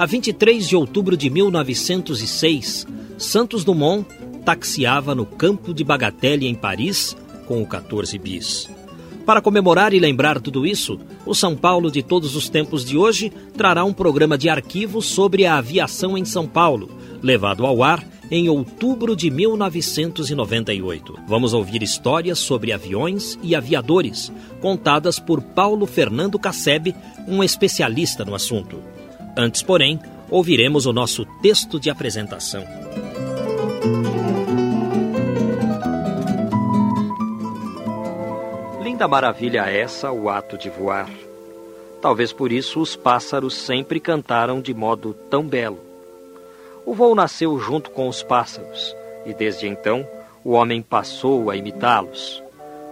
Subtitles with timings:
[0.00, 2.86] A 23 de outubro de 1906,
[3.18, 4.06] Santos Dumont
[4.46, 7.14] taxiava no campo de Bagatelle, em Paris,
[7.46, 8.66] com o 14 bis.
[9.26, 13.30] Para comemorar e lembrar tudo isso, o São Paulo de todos os tempos de hoje
[13.54, 16.88] trará um programa de arquivos sobre a aviação em São Paulo,
[17.22, 21.18] levado ao ar em outubro de 1998.
[21.28, 26.96] Vamos ouvir histórias sobre aviões e aviadores, contadas por Paulo Fernando Casseb,
[27.28, 28.78] um especialista no assunto.
[29.36, 32.64] Antes, porém, ouviremos o nosso texto de apresentação.
[38.82, 41.08] Linda maravilha essa o ato de voar.
[42.02, 45.78] Talvez por isso os pássaros sempre cantaram de modo tão belo.
[46.84, 50.06] O voo nasceu junto com os pássaros, e desde então
[50.44, 52.42] o homem passou a imitá-los.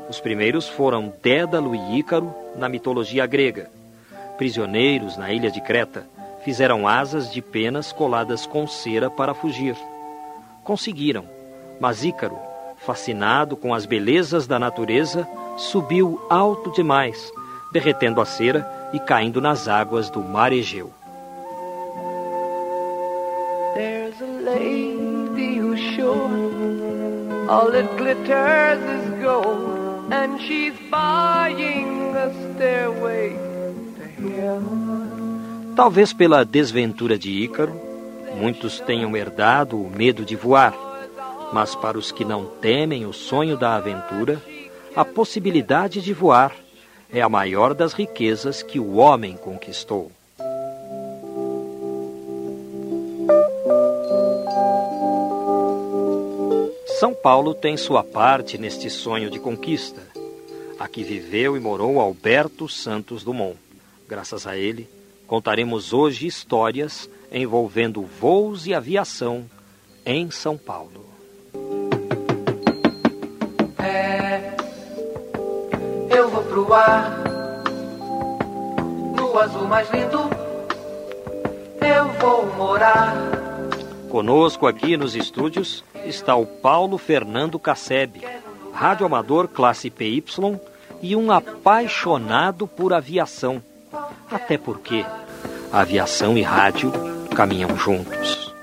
[0.09, 3.71] Os primeiros foram Dédalo e Ícaro na mitologia grega,
[4.37, 6.07] prisioneiros na ilha de Creta
[6.45, 9.77] Fizeram asas de penas coladas com cera para fugir.
[10.65, 11.25] Conseguiram,
[11.81, 12.39] mas Ícaro,
[12.85, 17.33] fascinado com as belezas da natureza, subiu alto demais,
[17.73, 20.93] derretendo a cera e caindo nas águas do mar Egeu.
[23.75, 31.99] There's a lady who's sure all glitters is gold, and she's buying
[32.57, 33.31] stairway
[34.19, 34.88] to.
[35.79, 37.73] Talvez pela desventura de Ícaro,
[38.35, 40.75] muitos tenham herdado o medo de voar,
[41.53, 44.43] mas para os que não temem o sonho da aventura,
[44.97, 46.53] a possibilidade de voar
[47.09, 50.11] é a maior das riquezas que o homem conquistou.
[56.99, 60.03] São Paulo tem sua parte neste sonho de conquista.
[60.77, 63.57] Aqui viveu e morou Alberto Santos Dumont.
[64.09, 64.98] Graças a ele,
[65.29, 69.45] Contaremos hoje histórias envolvendo voos e aviação
[70.05, 71.05] em São Paulo.
[73.79, 74.57] É,
[76.09, 77.23] eu vou pro ar,
[79.15, 80.19] no azul mais lindo,
[81.83, 83.15] eu vou morar.
[84.09, 88.27] Conosco aqui nos estúdios está o Paulo Fernando Casseb,
[88.73, 90.25] radioamador classe PY
[91.03, 93.63] e um apaixonado por aviação.
[94.31, 95.07] Até porque
[95.73, 96.93] aviação e rádio
[97.35, 98.55] caminham juntos.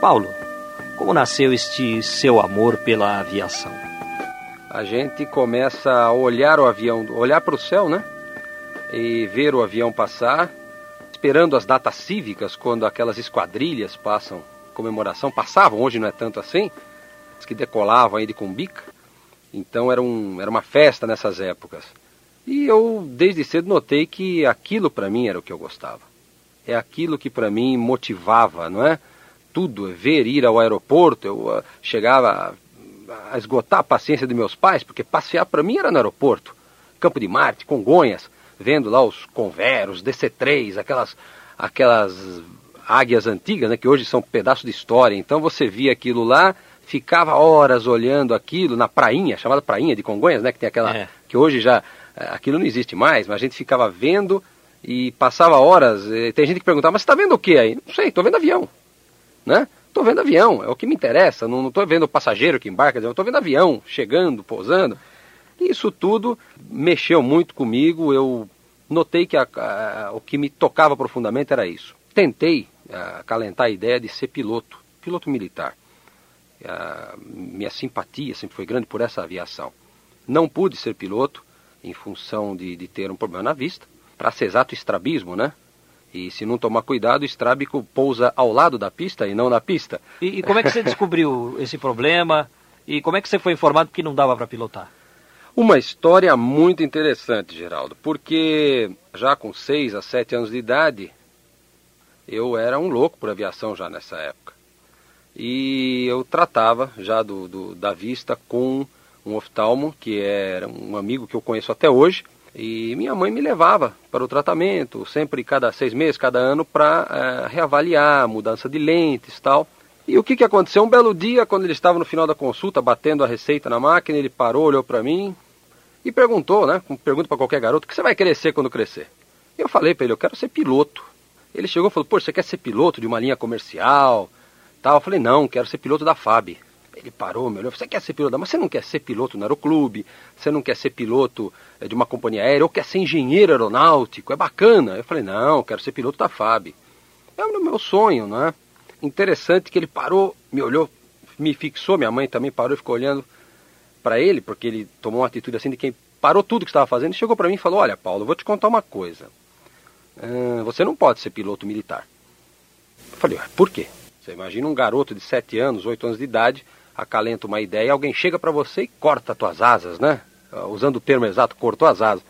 [0.00, 0.28] Paulo,
[0.96, 3.72] como nasceu este seu amor pela aviação?
[4.70, 8.04] A gente começa a olhar o avião, olhar para o céu, né?
[8.92, 10.48] E ver o avião passar,
[11.10, 14.42] esperando as datas cívicas, quando aquelas esquadrilhas passam,
[14.74, 16.70] comemoração, passavam, hoje não é tanto assim,
[17.44, 18.82] que decolavam aí de Cumbica.
[19.52, 21.84] Então era, um, era uma festa nessas épocas.
[22.46, 26.00] E eu, desde cedo, notei que aquilo para mim era o que eu gostava.
[26.66, 28.98] É aquilo que para mim motivava, não é?
[29.52, 31.26] Tudo, é ver, ir ao aeroporto.
[31.26, 32.56] Eu uh, chegava
[33.08, 36.54] a, a esgotar a paciência de meus pais, porque passear para mim era no aeroporto.
[36.98, 41.16] Campo de Marte, Congonhas, vendo lá os Converos, DC-3, aquelas,
[41.58, 42.42] aquelas
[42.86, 45.16] águias antigas, né, que hoje são pedaços de história.
[45.16, 50.42] Então você via aquilo lá, ficava horas olhando aquilo na prainha, chamada prainha de Congonhas,
[50.42, 51.08] né, que tem aquela é.
[51.26, 51.82] que hoje já
[52.16, 54.42] aquilo não existe mais, mas a gente ficava vendo
[54.82, 56.04] e passava horas.
[56.34, 57.74] tem gente que perguntava, mas você está vendo o que aí?
[57.74, 58.68] Não sei, estou vendo avião.
[59.44, 59.66] Né?
[59.88, 61.48] Estou vendo avião, é o que me interessa.
[61.48, 64.98] Não estou vendo passageiro que embarca, estou vendo avião chegando, pousando.
[65.60, 66.38] E isso tudo
[66.70, 68.14] mexeu muito comigo.
[68.14, 68.48] Eu
[68.88, 71.94] notei que a, a, o que me tocava profundamente era isso.
[72.14, 72.68] Tentei
[73.20, 75.76] acalentar a ideia de ser piloto, piloto militar.
[76.64, 79.72] A minha simpatia sempre foi grande por essa aviação.
[80.26, 81.42] Não pude ser piloto,
[81.82, 83.86] em função de, de ter um problema na vista.
[84.16, 85.52] Para ser exato, estrabismo, né?
[86.12, 89.60] E se não tomar cuidado, o estrábico pousa ao lado da pista e não na
[89.60, 90.00] pista.
[90.20, 92.50] E, e como é que você descobriu esse problema?
[92.86, 94.90] E como é que você foi informado que não dava para pilotar?
[95.54, 101.12] Uma história muito interessante, Geraldo, porque já com 6 a 7 anos de idade,
[102.26, 104.54] Eu era um louco por aviação já nessa época.
[105.34, 108.86] E eu tratava já do, do da vista com
[109.24, 112.24] um oftalmo, que era um amigo que eu conheço até hoje,
[112.54, 117.46] e minha mãe me levava para o tratamento, sempre cada seis meses, cada ano, para
[117.48, 119.66] é, reavaliar, mudança de lentes e tal.
[120.08, 120.82] E o que, que aconteceu?
[120.82, 124.18] Um belo dia, quando ele estava no final da consulta, batendo a receita na máquina,
[124.18, 125.34] ele parou, olhou para mim
[126.04, 126.82] e perguntou, né?
[127.04, 129.06] Pergunta para qualquer garoto, o que você vai ser quando crescer?
[129.56, 131.04] Eu falei para ele, eu quero ser piloto.
[131.54, 134.28] Ele chegou e falou, pô, você quer ser piloto de uma linha comercial?
[134.82, 134.96] Tal.
[134.96, 136.56] Eu falei, não, quero ser piloto da FAB.
[137.00, 138.38] Ele parou, me olhou, você quer ser piloto?
[138.38, 140.04] Mas você não quer ser piloto no aeroclube?
[140.36, 142.64] Você não quer ser piloto eh, de uma companhia aérea?
[142.64, 144.32] Ou quer ser engenheiro aeronáutico?
[144.32, 144.96] É bacana.
[144.96, 146.74] Eu falei, não, quero ser piloto da FAB.
[147.36, 148.52] É o meu sonho, né?
[149.02, 150.90] Interessante que ele parou, me olhou,
[151.38, 153.24] me fixou, minha mãe também parou e ficou olhando
[154.02, 157.14] para ele, porque ele tomou uma atitude assim de quem parou tudo que estava fazendo
[157.14, 159.30] e chegou para mim e falou, olha Paulo, eu vou te contar uma coisa.
[160.64, 162.06] Você não pode ser piloto militar.
[163.10, 163.86] Eu falei, por quê?
[164.20, 166.64] Você imagina um garoto de 7 anos, 8 anos de idade,
[167.00, 170.20] acalenta uma ideia, alguém chega para você e corta tuas asas, né?
[170.52, 172.24] Uh, usando o termo exato, cortou as asas.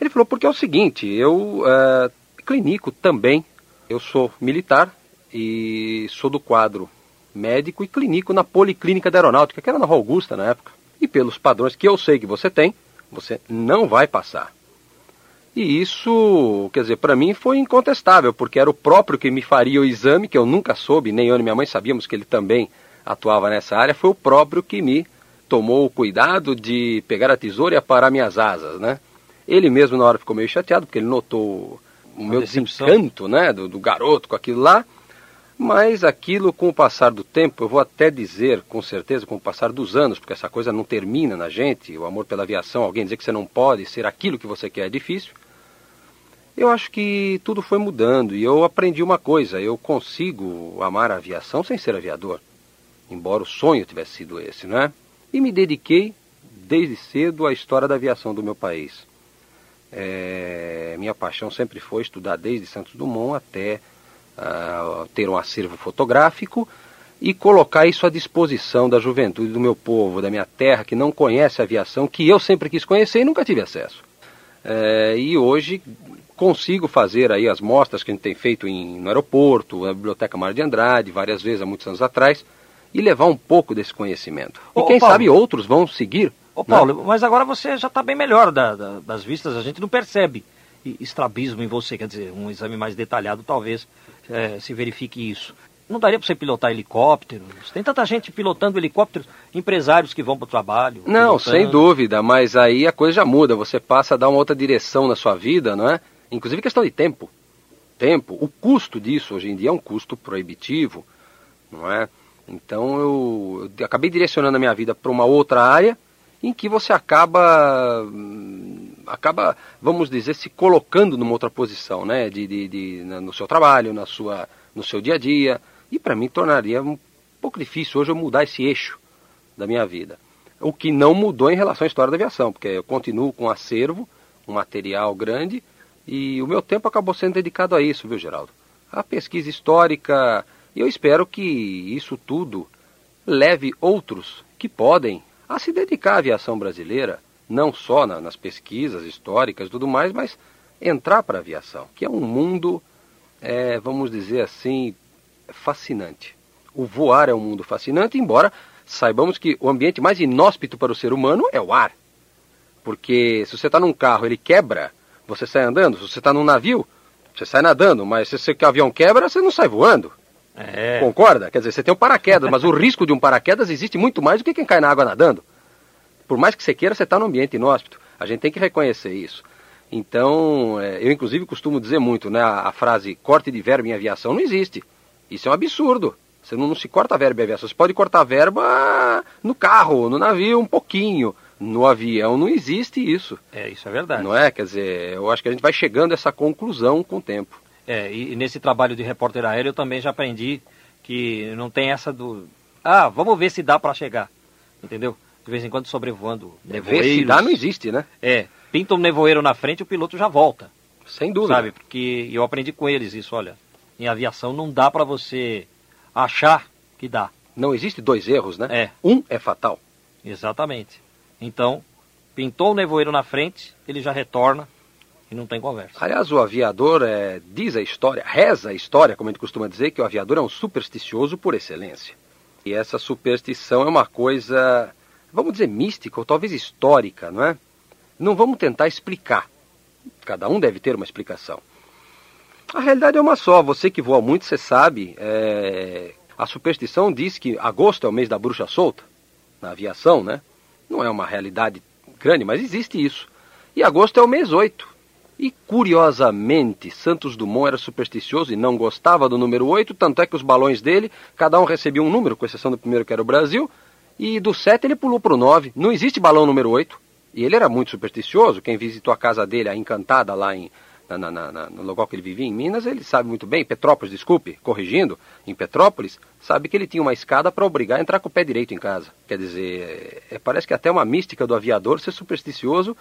[0.00, 2.10] Ele falou, porque é o seguinte, eu uh,
[2.44, 3.44] clinico também,
[3.88, 4.94] eu sou militar
[5.32, 6.88] e sou do quadro
[7.34, 10.72] médico e clínico na Policlínica da Aeronáutica, que era na Rua Augusta na época.
[11.00, 12.72] E pelos padrões que eu sei que você tem,
[13.10, 14.52] você não vai passar.
[15.56, 19.80] E isso, quer dizer, para mim foi incontestável, porque era o próprio que me faria
[19.80, 22.68] o exame, que eu nunca soube, nem eu nem minha mãe sabíamos que ele também
[23.04, 25.06] atuava nessa área, foi o próprio que me
[25.48, 28.98] tomou o cuidado de pegar a tesoura e aparar minhas asas, né?
[29.46, 31.80] Ele mesmo na hora ficou meio chateado, porque ele notou
[32.16, 34.84] o meu desencanto, né, do, do garoto com aquilo lá,
[35.56, 39.40] mas aquilo, com o passar do tempo, eu vou até dizer, com certeza, com o
[39.40, 43.04] passar dos anos, porque essa coisa não termina na gente, o amor pela aviação, alguém
[43.04, 45.32] dizer que você não pode ser aquilo que você quer é difícil.
[46.56, 51.16] Eu acho que tudo foi mudando e eu aprendi uma coisa: eu consigo amar a
[51.16, 52.40] aviação sem ser aviador,
[53.10, 54.92] embora o sonho tivesse sido esse, né?
[55.32, 59.06] E me dediquei desde cedo à história da aviação do meu país.
[59.92, 63.80] É, minha paixão sempre foi estudar desde Santos Dumont até
[64.36, 66.68] uh, ter um acervo fotográfico
[67.20, 71.12] e colocar isso à disposição da juventude do meu povo, da minha terra, que não
[71.12, 74.02] conhece a aviação, que eu sempre quis conhecer e nunca tive acesso.
[74.64, 75.80] Uh, e hoje
[76.36, 80.36] consigo fazer aí as mostras que a gente tem feito em, no aeroporto, na Biblioteca
[80.36, 82.44] Mário de Andrade, várias vezes há muitos anos atrás,
[82.94, 84.60] e levar um pouco desse conhecimento.
[84.74, 86.32] E quem Paulo, sabe outros vão seguir.
[86.54, 86.66] Ô né?
[86.68, 87.02] Paulo, né?
[87.04, 90.44] mas agora você já está bem melhor da, da, das vistas, a gente não percebe
[91.00, 93.88] estrabismo em você, quer dizer, um exame mais detalhado talvez
[94.30, 95.54] é, se verifique isso.
[95.88, 97.70] Não daria para você pilotar helicópteros?
[97.72, 101.02] Tem tanta gente pilotando helicópteros, empresários que vão para o trabalho.
[101.06, 101.40] Não, pilotando.
[101.40, 103.54] sem dúvida, mas aí a coisa já muda.
[103.54, 106.00] Você passa a dar uma outra direção na sua vida, não é?
[106.30, 107.28] Inclusive questão de tempo.
[107.98, 111.04] Tempo, o custo disso hoje em dia é um custo proibitivo,
[111.70, 112.08] não é?
[112.46, 115.96] Então eu, eu acabei direcionando a minha vida para uma outra área
[116.42, 118.06] em que você acaba
[119.06, 122.28] acaba, vamos dizer, se colocando numa outra posição, né?
[122.28, 125.60] De, de, de no seu trabalho, na sua, no seu dia a dia.
[125.90, 126.98] E para mim tornaria um
[127.40, 128.98] pouco difícil hoje eu mudar esse eixo
[129.56, 130.18] da minha vida.
[130.60, 133.50] O que não mudou em relação à história da aviação, porque eu continuo com um
[133.50, 134.08] acervo,
[134.46, 135.62] um material grande,
[136.06, 138.50] e o meu tempo acabou sendo dedicado a isso, viu, Geraldo?
[138.90, 140.44] A pesquisa histórica,
[140.74, 142.68] e eu espero que isso tudo
[143.26, 149.04] leve outros que podem a se dedicar à aviação brasileira não só na, nas pesquisas
[149.04, 150.38] históricas e tudo mais, mas
[150.80, 152.82] entrar para a aviação, que é um mundo,
[153.40, 154.94] é, vamos dizer assim,
[155.48, 156.36] fascinante.
[156.74, 158.52] O voar é um mundo fascinante, embora
[158.84, 161.92] saibamos que o ambiente mais inóspito para o ser humano é o ar.
[162.82, 164.92] Porque se você está num carro, ele quebra,
[165.26, 165.96] você sai andando.
[165.96, 166.86] Se você está num navio,
[167.34, 168.04] você sai nadando.
[168.04, 170.12] Mas se o avião quebra, você não sai voando.
[170.56, 171.00] É.
[171.00, 171.50] Concorda?
[171.50, 174.40] Quer dizer, você tem um paraquedas, mas o risco de um paraquedas existe muito mais
[174.40, 175.42] do que quem cai na água nadando
[176.26, 178.00] por mais que você queira, você está no ambiente inóspito.
[178.18, 179.42] A gente tem que reconhecer isso.
[179.90, 183.92] Então, é, eu inclusive costumo dizer muito, né, a, a, frase corte de verba em
[183.92, 184.82] aviação não existe.
[185.30, 186.16] Isso é um absurdo.
[186.42, 187.68] Você não, não se corta verba em aviação.
[187.68, 191.34] Você pode cortar verba no carro, no navio, um pouquinho.
[191.60, 193.38] No avião não existe isso.
[193.52, 194.22] É, isso é verdade.
[194.22, 194.50] Não é?
[194.50, 197.60] Quer dizer, eu acho que a gente vai chegando a essa conclusão com o tempo.
[197.86, 200.60] É, e, e nesse trabalho de repórter aéreo eu também já aprendi
[201.02, 202.48] que não tem essa do.
[202.82, 204.30] Ah, vamos ver se dá para chegar.
[204.82, 205.16] Entendeu?
[205.44, 207.06] de vez em quando sobrevoando nevoeiros.
[207.06, 208.04] Ver se dá não existe, né?
[208.20, 210.70] É, pinta um nevoeiro na frente, o piloto já volta.
[211.06, 211.54] Sem dúvida.
[211.54, 213.56] Sabe, porque eu aprendi com eles isso, olha,
[214.00, 215.66] em aviação não dá para você
[216.14, 216.66] achar
[216.98, 217.30] que dá.
[217.54, 218.68] Não existe dois erros, né?
[218.70, 218.90] É.
[219.02, 219.78] Um é fatal.
[220.24, 221.00] Exatamente.
[221.38, 221.84] Então,
[222.34, 224.66] pintou o nevoeiro na frente, ele já retorna
[225.30, 225.96] e não tem conversa.
[226.00, 229.90] Aliás, o aviador é, diz a história, reza a história, como a gente costuma dizer,
[229.90, 232.14] que o aviador é um supersticioso por excelência.
[232.64, 234.94] E essa superstição é uma coisa,
[235.32, 237.58] vamos dizer, mística ou talvez histórica, não é?
[238.18, 239.50] Não vamos tentar explicar.
[240.24, 241.60] Cada um deve ter uma explicação.
[242.72, 243.62] A realidade é uma só.
[243.62, 245.14] Você que voa muito, você sabe.
[245.18, 246.14] É...
[246.36, 249.04] A superstição diz que agosto é o mês da bruxa solta,
[249.62, 250.40] na aviação, né?
[250.90, 251.82] Não é uma realidade
[252.18, 253.28] grande, mas existe isso.
[253.76, 254.93] E agosto é o mês 8.
[255.38, 260.36] E curiosamente, Santos Dumont era supersticioso e não gostava do número 8, tanto é que
[260.36, 263.24] os balões dele, cada um recebia um número, com exceção do primeiro que era o
[263.24, 263.68] Brasil,
[264.18, 265.72] e do 7 ele pulou para o 9.
[265.74, 267.02] Não existe balão número 8.
[267.34, 268.62] E ele era muito supersticioso.
[268.62, 270.70] Quem visitou a casa dele, a Encantada, lá em,
[271.08, 274.12] na, na, na, no local que ele vivia, em Minas, ele sabe muito bem, Petrópolis,
[274.12, 278.28] desculpe, corrigindo, em Petrópolis, sabe que ele tinha uma escada para obrigar a entrar com
[278.28, 279.08] o pé direito em casa.
[279.26, 282.96] Quer dizer, é, parece que até uma mística do aviador ser supersticioso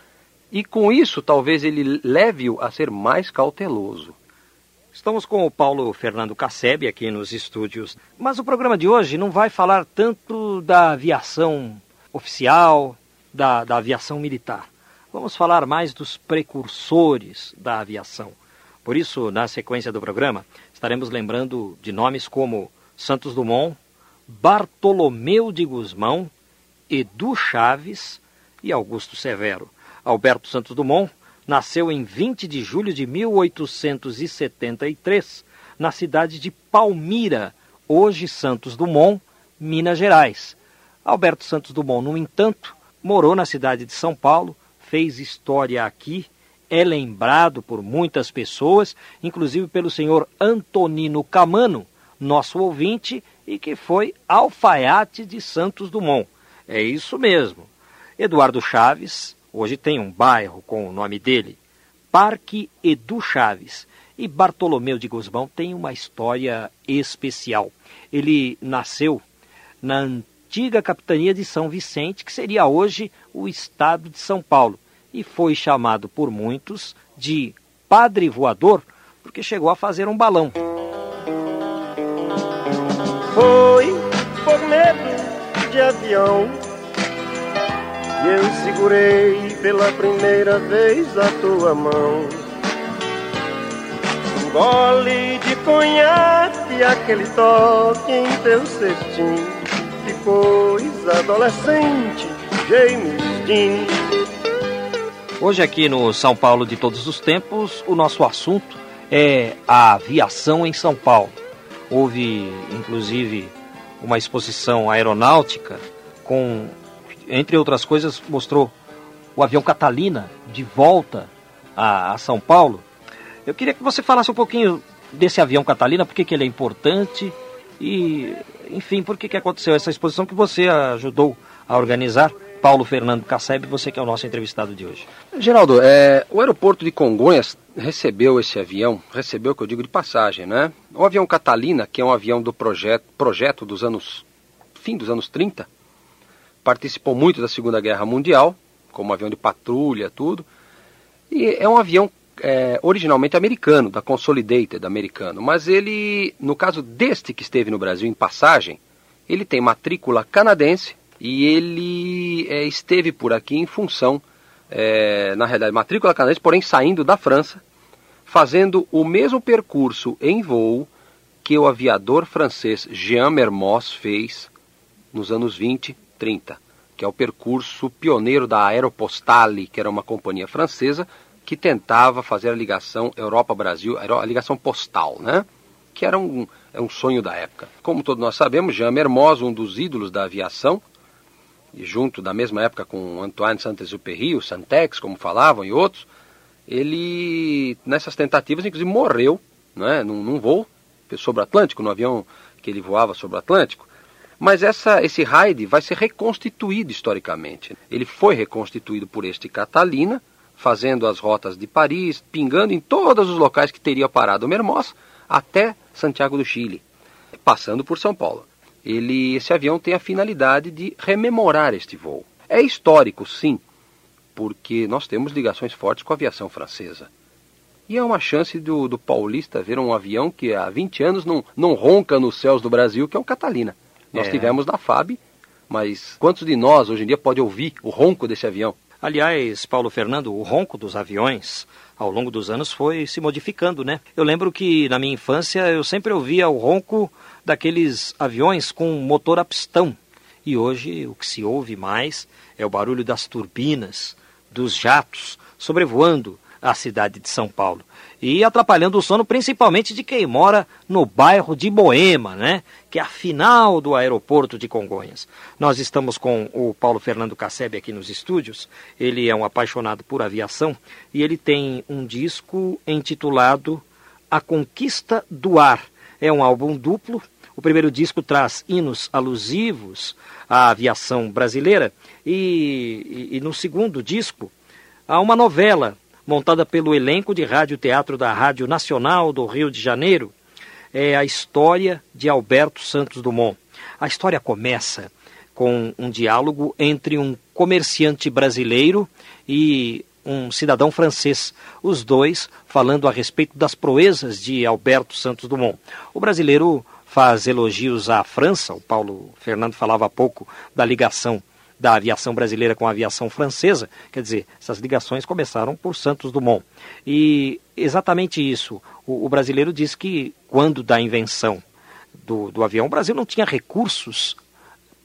[0.54, 4.14] e com isso talvez ele leve-o a ser mais cauteloso.
[4.94, 9.32] Estamos com o Paulo Fernando Casseb aqui nos estúdios, mas o programa de hoje não
[9.32, 11.82] vai falar tanto da aviação
[12.14, 12.96] oficial,
[13.34, 14.70] da, da aviação militar.
[15.12, 18.32] Vamos falar mais dos precursores da aviação.
[18.84, 23.76] Por isso, na sequência do programa, estaremos lembrando de nomes como Santos Dumont,
[24.28, 26.30] Bartolomeu de Guzmão,
[26.88, 28.22] Edu Chaves
[28.62, 29.68] e Augusto Severo.
[30.04, 31.10] Alberto Santos Dumont
[31.48, 35.46] nasceu em 20 de julho de 1873,
[35.80, 37.56] na cidade de Palmira,
[37.88, 39.22] hoje Santos Dumont,
[39.60, 40.58] Minas Gerais.
[41.04, 46.26] Alberto Santos Dumont, no entanto, morou na cidade de São Paulo, fez história aqui,
[46.70, 51.86] é lembrado por muitas pessoas, inclusive pelo senhor Antonino Camano,
[52.20, 56.28] nosso ouvinte, e que foi alfaiate de Santos Dumont.
[56.68, 57.68] É isso mesmo.
[58.18, 61.60] Eduardo Chaves, Hoje tem um bairro com o nome dele,
[62.12, 63.88] Parque Edu Chaves.
[64.18, 67.72] E Bartolomeu de Guzmão tem uma história especial.
[68.12, 69.22] Ele nasceu
[69.82, 74.80] na antiga capitania de São Vicente, que seria hoje o estado de São Paulo,
[75.14, 77.54] e foi chamado por muitos de
[77.90, 78.82] Padre Voador,
[79.22, 80.52] porque chegou a fazer um balão.
[83.34, 83.88] Foi
[84.46, 86.73] por medo de avião
[88.26, 92.28] eu segurei pela primeira vez a tua mão.
[94.40, 99.36] Um gole de conhaque, aquele toque em teu cetim.
[100.06, 102.28] Depois, adolescente,
[102.70, 103.86] James Dean.
[105.42, 108.78] Hoje aqui no São Paulo de todos os tempos, o nosso assunto
[109.12, 111.32] é a aviação em São Paulo.
[111.90, 113.50] Houve, inclusive,
[114.02, 115.78] uma exposição aeronáutica
[116.24, 116.68] com
[117.28, 118.72] entre outras coisas, mostrou
[119.36, 121.30] o avião Catalina de volta
[121.76, 122.82] a, a São Paulo.
[123.46, 127.32] Eu queria que você falasse um pouquinho desse avião Catalina, por que ele é importante
[127.80, 128.36] e,
[128.70, 131.36] enfim, por que, que aconteceu essa exposição que você ajudou
[131.68, 132.32] a organizar.
[132.62, 135.06] Paulo Fernando Casseb, você que é o nosso entrevistado de hoje.
[135.38, 139.90] Geraldo, é, o aeroporto de Congonhas recebeu esse avião, recebeu o que eu digo de
[139.90, 140.72] passagem, né?
[140.96, 144.26] O avião Catalina, que é um avião do projeto, projeto dos anos,
[144.76, 145.68] fim dos anos 30,
[146.64, 148.56] participou muito da Segunda Guerra Mundial,
[148.92, 150.46] como avião de patrulha, tudo.
[151.32, 152.10] E é um avião
[152.42, 158.08] é, originalmente americano, da Consolidated americano, mas ele, no caso deste que esteve no Brasil
[158.08, 158.80] em passagem,
[159.28, 164.22] ele tem matrícula canadense e ele é, esteve por aqui em função,
[164.70, 167.62] é, na realidade, matrícula canadense, porém saindo da França,
[168.26, 170.88] fazendo o mesmo percurso em voo
[171.44, 174.50] que o aviador francês Jean Mermoz fez
[175.14, 176.58] nos anos 20 30,
[176.96, 181.06] que é o percurso pioneiro da Aeropostale, que era uma companhia francesa
[181.46, 185.46] que tentava fazer a ligação Europa-Brasil, a ligação postal, né?
[185.94, 187.68] Que era um, é um sonho da época.
[187.82, 190.82] Como todos nós sabemos, Jean Mermoz, um dos ídolos da aviação,
[191.74, 196.08] e junto da mesma época com Antoine Saint-Exupéry, o Santex, como falavam, e outros,
[196.66, 199.42] ele, nessas tentativas, inclusive morreu
[199.76, 200.66] né, num, num voo
[201.18, 202.26] sobre o Atlântico, no avião
[202.62, 203.86] que ele voava sobre o Atlântico,
[204.44, 207.78] mas essa, esse raid vai ser reconstituído historicamente.
[207.90, 210.22] Ele foi reconstituído por este Catalina,
[210.58, 214.94] fazendo as rotas de Paris, pingando em todos os locais que teria parado Mermoz,
[215.30, 216.82] até Santiago do Chile,
[217.42, 218.46] passando por São Paulo.
[218.84, 222.26] Ele, esse avião tem a finalidade de rememorar este voo.
[222.50, 223.58] É histórico, sim,
[224.36, 227.10] porque nós temos ligações fortes com a aviação francesa.
[227.88, 231.46] E é uma chance do, do paulista ver um avião que há 20 anos não,
[231.56, 233.74] não ronca nos céus do Brasil, que é o Catalina.
[234.14, 234.32] Nós é.
[234.32, 235.18] tivemos na FAB,
[235.68, 238.76] mas quantos de nós hoje em dia pode ouvir o ronco desse avião?
[239.02, 241.68] Aliás, Paulo Fernando, o ronco dos aviões,
[241.98, 244.00] ao longo dos anos foi se modificando, né?
[244.16, 247.12] Eu lembro que na minha infância eu sempre ouvia o ronco
[247.44, 249.98] daqueles aviões com motor a pistão.
[250.46, 252.28] E hoje o que se ouve mais
[252.58, 254.16] é o barulho das turbinas,
[254.52, 257.84] dos jatos sobrevoando a cidade de São Paulo
[258.24, 262.64] e atrapalhando o sono principalmente de quem mora no bairro de Moema, né?
[262.90, 265.28] Que é a final do aeroporto de Congonhas.
[265.60, 268.70] Nós estamos com o Paulo Fernando Cassebe aqui nos estúdios.
[268.98, 270.74] Ele é um apaixonado por aviação
[271.14, 273.84] e ele tem um disco intitulado
[274.32, 275.84] A Conquista do Ar.
[276.22, 277.22] É um álbum duplo.
[277.58, 280.16] O primeiro disco traz hinos alusivos
[280.50, 281.92] à aviação brasileira
[282.26, 284.50] e, e, e no segundo disco
[285.06, 289.80] há uma novela montada pelo elenco de rádio teatro da Rádio Nacional do Rio de
[289.80, 290.34] Janeiro,
[290.94, 293.58] é a história de Alberto Santos Dumont.
[294.00, 295.12] A história começa
[295.54, 299.08] com um diálogo entre um comerciante brasileiro
[299.48, 305.78] e um cidadão francês, os dois falando a respeito das proezas de Alberto Santos Dumont.
[306.14, 311.44] O brasileiro faz elogios à França, o Paulo Fernando falava há pouco da ligação
[311.80, 313.90] da aviação brasileira com a aviação francesa.
[314.12, 316.64] Quer dizer, essas ligações começaram por Santos Dumont.
[317.06, 318.82] E exatamente isso.
[319.06, 321.62] O, o brasileiro diz que quando da invenção
[322.26, 324.36] do, do avião, o Brasil não tinha recursos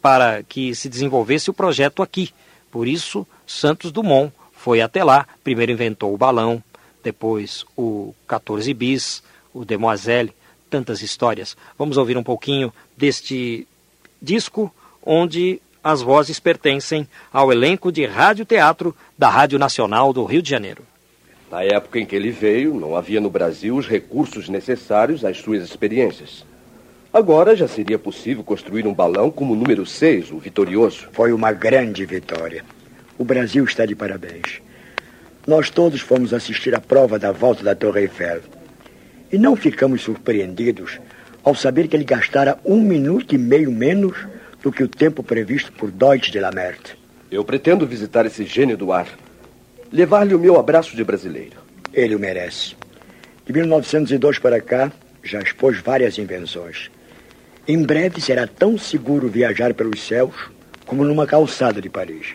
[0.00, 2.32] para que se desenvolvesse o projeto aqui.
[2.70, 5.26] Por isso, Santos Dumont foi até lá.
[5.42, 6.62] Primeiro inventou o balão,
[7.02, 9.22] depois o 14 bis,
[9.52, 10.32] o Demoiselle,
[10.68, 11.56] tantas histórias.
[11.78, 13.66] Vamos ouvir um pouquinho deste
[14.20, 14.72] disco
[15.04, 20.82] onde as vozes pertencem ao elenco de rádio-teatro da Rádio Nacional do Rio de Janeiro.
[21.50, 25.62] Na época em que ele veio, não havia no Brasil os recursos necessários às suas
[25.62, 26.44] experiências.
[27.12, 31.08] Agora já seria possível construir um balão como o número 6, o Vitorioso.
[31.12, 32.64] Foi uma grande vitória.
[33.16, 34.60] O Brasil está de parabéns.
[35.46, 38.42] Nós todos fomos assistir à prova da volta da Torre Eiffel.
[39.32, 40.98] E não ficamos surpreendidos
[41.42, 44.18] ao saber que ele gastara um minuto e meio menos
[44.62, 46.96] do que o tempo previsto por Deutsche de Lamert.
[47.30, 49.06] Eu pretendo visitar esse gênio do ar.
[49.92, 51.56] Levar-lhe o meu abraço de brasileiro.
[51.92, 52.76] Ele o merece.
[53.46, 54.92] De 1902 para cá,
[55.22, 56.90] já expôs várias invenções.
[57.66, 60.34] Em breve será tão seguro viajar pelos céus
[60.86, 62.34] como numa calçada de Paris.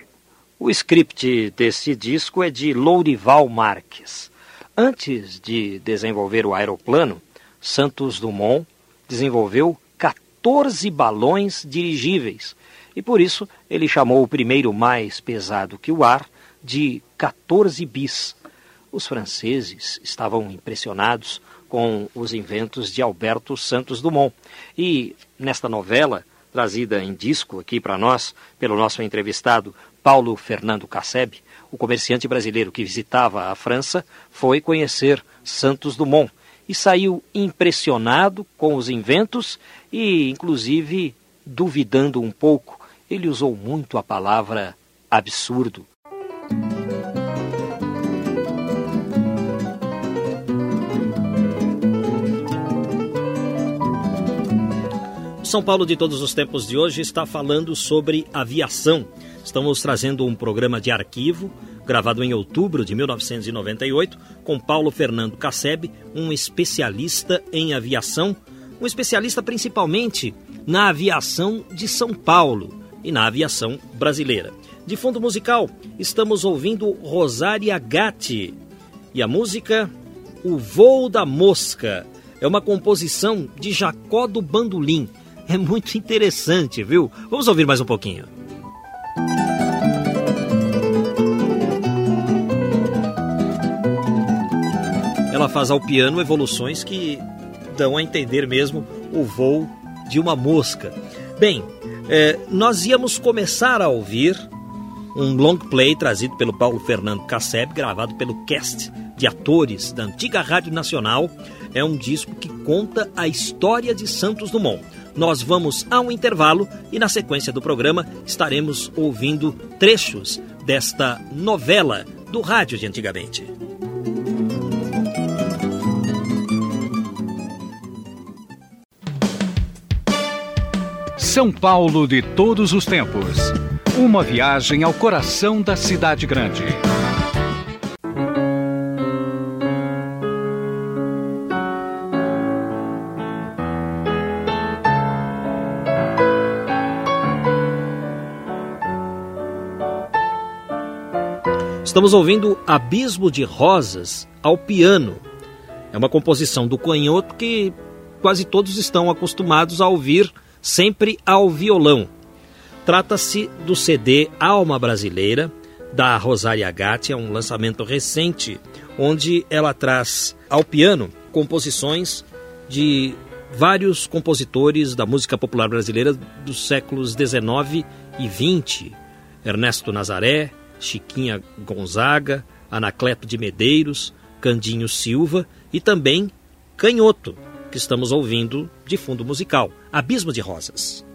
[0.60, 4.32] O script desse disco é de Lourival Marques.
[4.78, 7.22] Antes de desenvolver o aeroplano,
[7.60, 8.66] Santos Dumont
[9.08, 9.78] desenvolveu
[10.44, 12.54] 14 balões dirigíveis.
[12.94, 16.30] E por isso ele chamou o primeiro mais pesado que o ar
[16.62, 18.36] de 14 bis.
[18.92, 24.36] Os franceses estavam impressionados com os inventos de Alberto Santos Dumont.
[24.78, 31.42] E nesta novela, trazida em disco aqui para nós, pelo nosso entrevistado Paulo Fernando Casseb,
[31.72, 36.30] o comerciante brasileiro que visitava a França foi conhecer Santos Dumont
[36.68, 39.60] e saiu impressionado com os inventos
[39.92, 41.14] e, inclusive,
[41.46, 42.80] duvidando um pouco.
[43.10, 44.76] Ele usou muito a palavra
[45.10, 45.86] absurdo.
[55.54, 59.06] São Paulo de todos os tempos de hoje está falando sobre aviação.
[59.44, 61.52] Estamos trazendo um programa de arquivo
[61.86, 68.36] gravado em outubro de 1998 com Paulo Fernando Casseb, um especialista em aviação,
[68.80, 70.34] um especialista principalmente
[70.66, 74.54] na aviação de São Paulo e na aviação brasileira.
[74.86, 78.54] De fundo musical, estamos ouvindo Rosária Gatti
[79.14, 79.90] e a música
[80.44, 82.08] O Voo da Mosca.
[82.40, 85.10] É uma composição de Jacó do Bandolim
[85.48, 87.12] é muito interessante, viu?
[87.30, 88.26] Vamos ouvir mais um pouquinho.
[95.34, 97.20] Ela faz ao piano evoluções que
[97.78, 99.68] dão a entender mesmo o voo
[100.10, 100.94] de uma mosca.
[101.40, 101.64] Bem,
[102.08, 104.38] é, nós íamos começar a ouvir
[105.16, 110.42] um long play trazido pelo Paulo Fernando Casseb, gravado pelo cast de atores da antiga
[110.42, 111.30] Rádio Nacional.
[111.74, 114.84] É um disco que conta a história de Santos Dumont
[115.16, 122.06] nós vamos a um intervalo e na sequência do programa estaremos ouvindo trechos desta novela
[122.32, 123.46] do rádio de antigamente.
[131.18, 133.38] São Paulo de todos os tempos.
[133.98, 136.64] Uma viagem ao coração da cidade grande.
[151.94, 155.16] Estamos ouvindo Abismo de Rosas, ao piano.
[155.92, 157.72] É uma composição do canhoto que
[158.20, 162.10] quase todos estão acostumados a ouvir sempre ao violão.
[162.84, 165.52] Trata-se do CD Alma Brasileira,
[165.94, 168.60] da Rosária Gatti, é um lançamento recente,
[168.98, 172.26] onde ela traz ao piano composições
[172.68, 173.14] de
[173.56, 176.12] vários compositores da música popular brasileira
[176.44, 177.86] dos séculos 19
[178.18, 178.92] e 20.
[179.46, 180.52] Ernesto Nazaré,
[180.84, 186.30] Chiquinha Gonzaga, Anacleto de Medeiros, Candinho Silva e também
[186.76, 187.36] Canhoto,
[187.72, 191.06] que estamos ouvindo de fundo musical, Abismo de Rosas.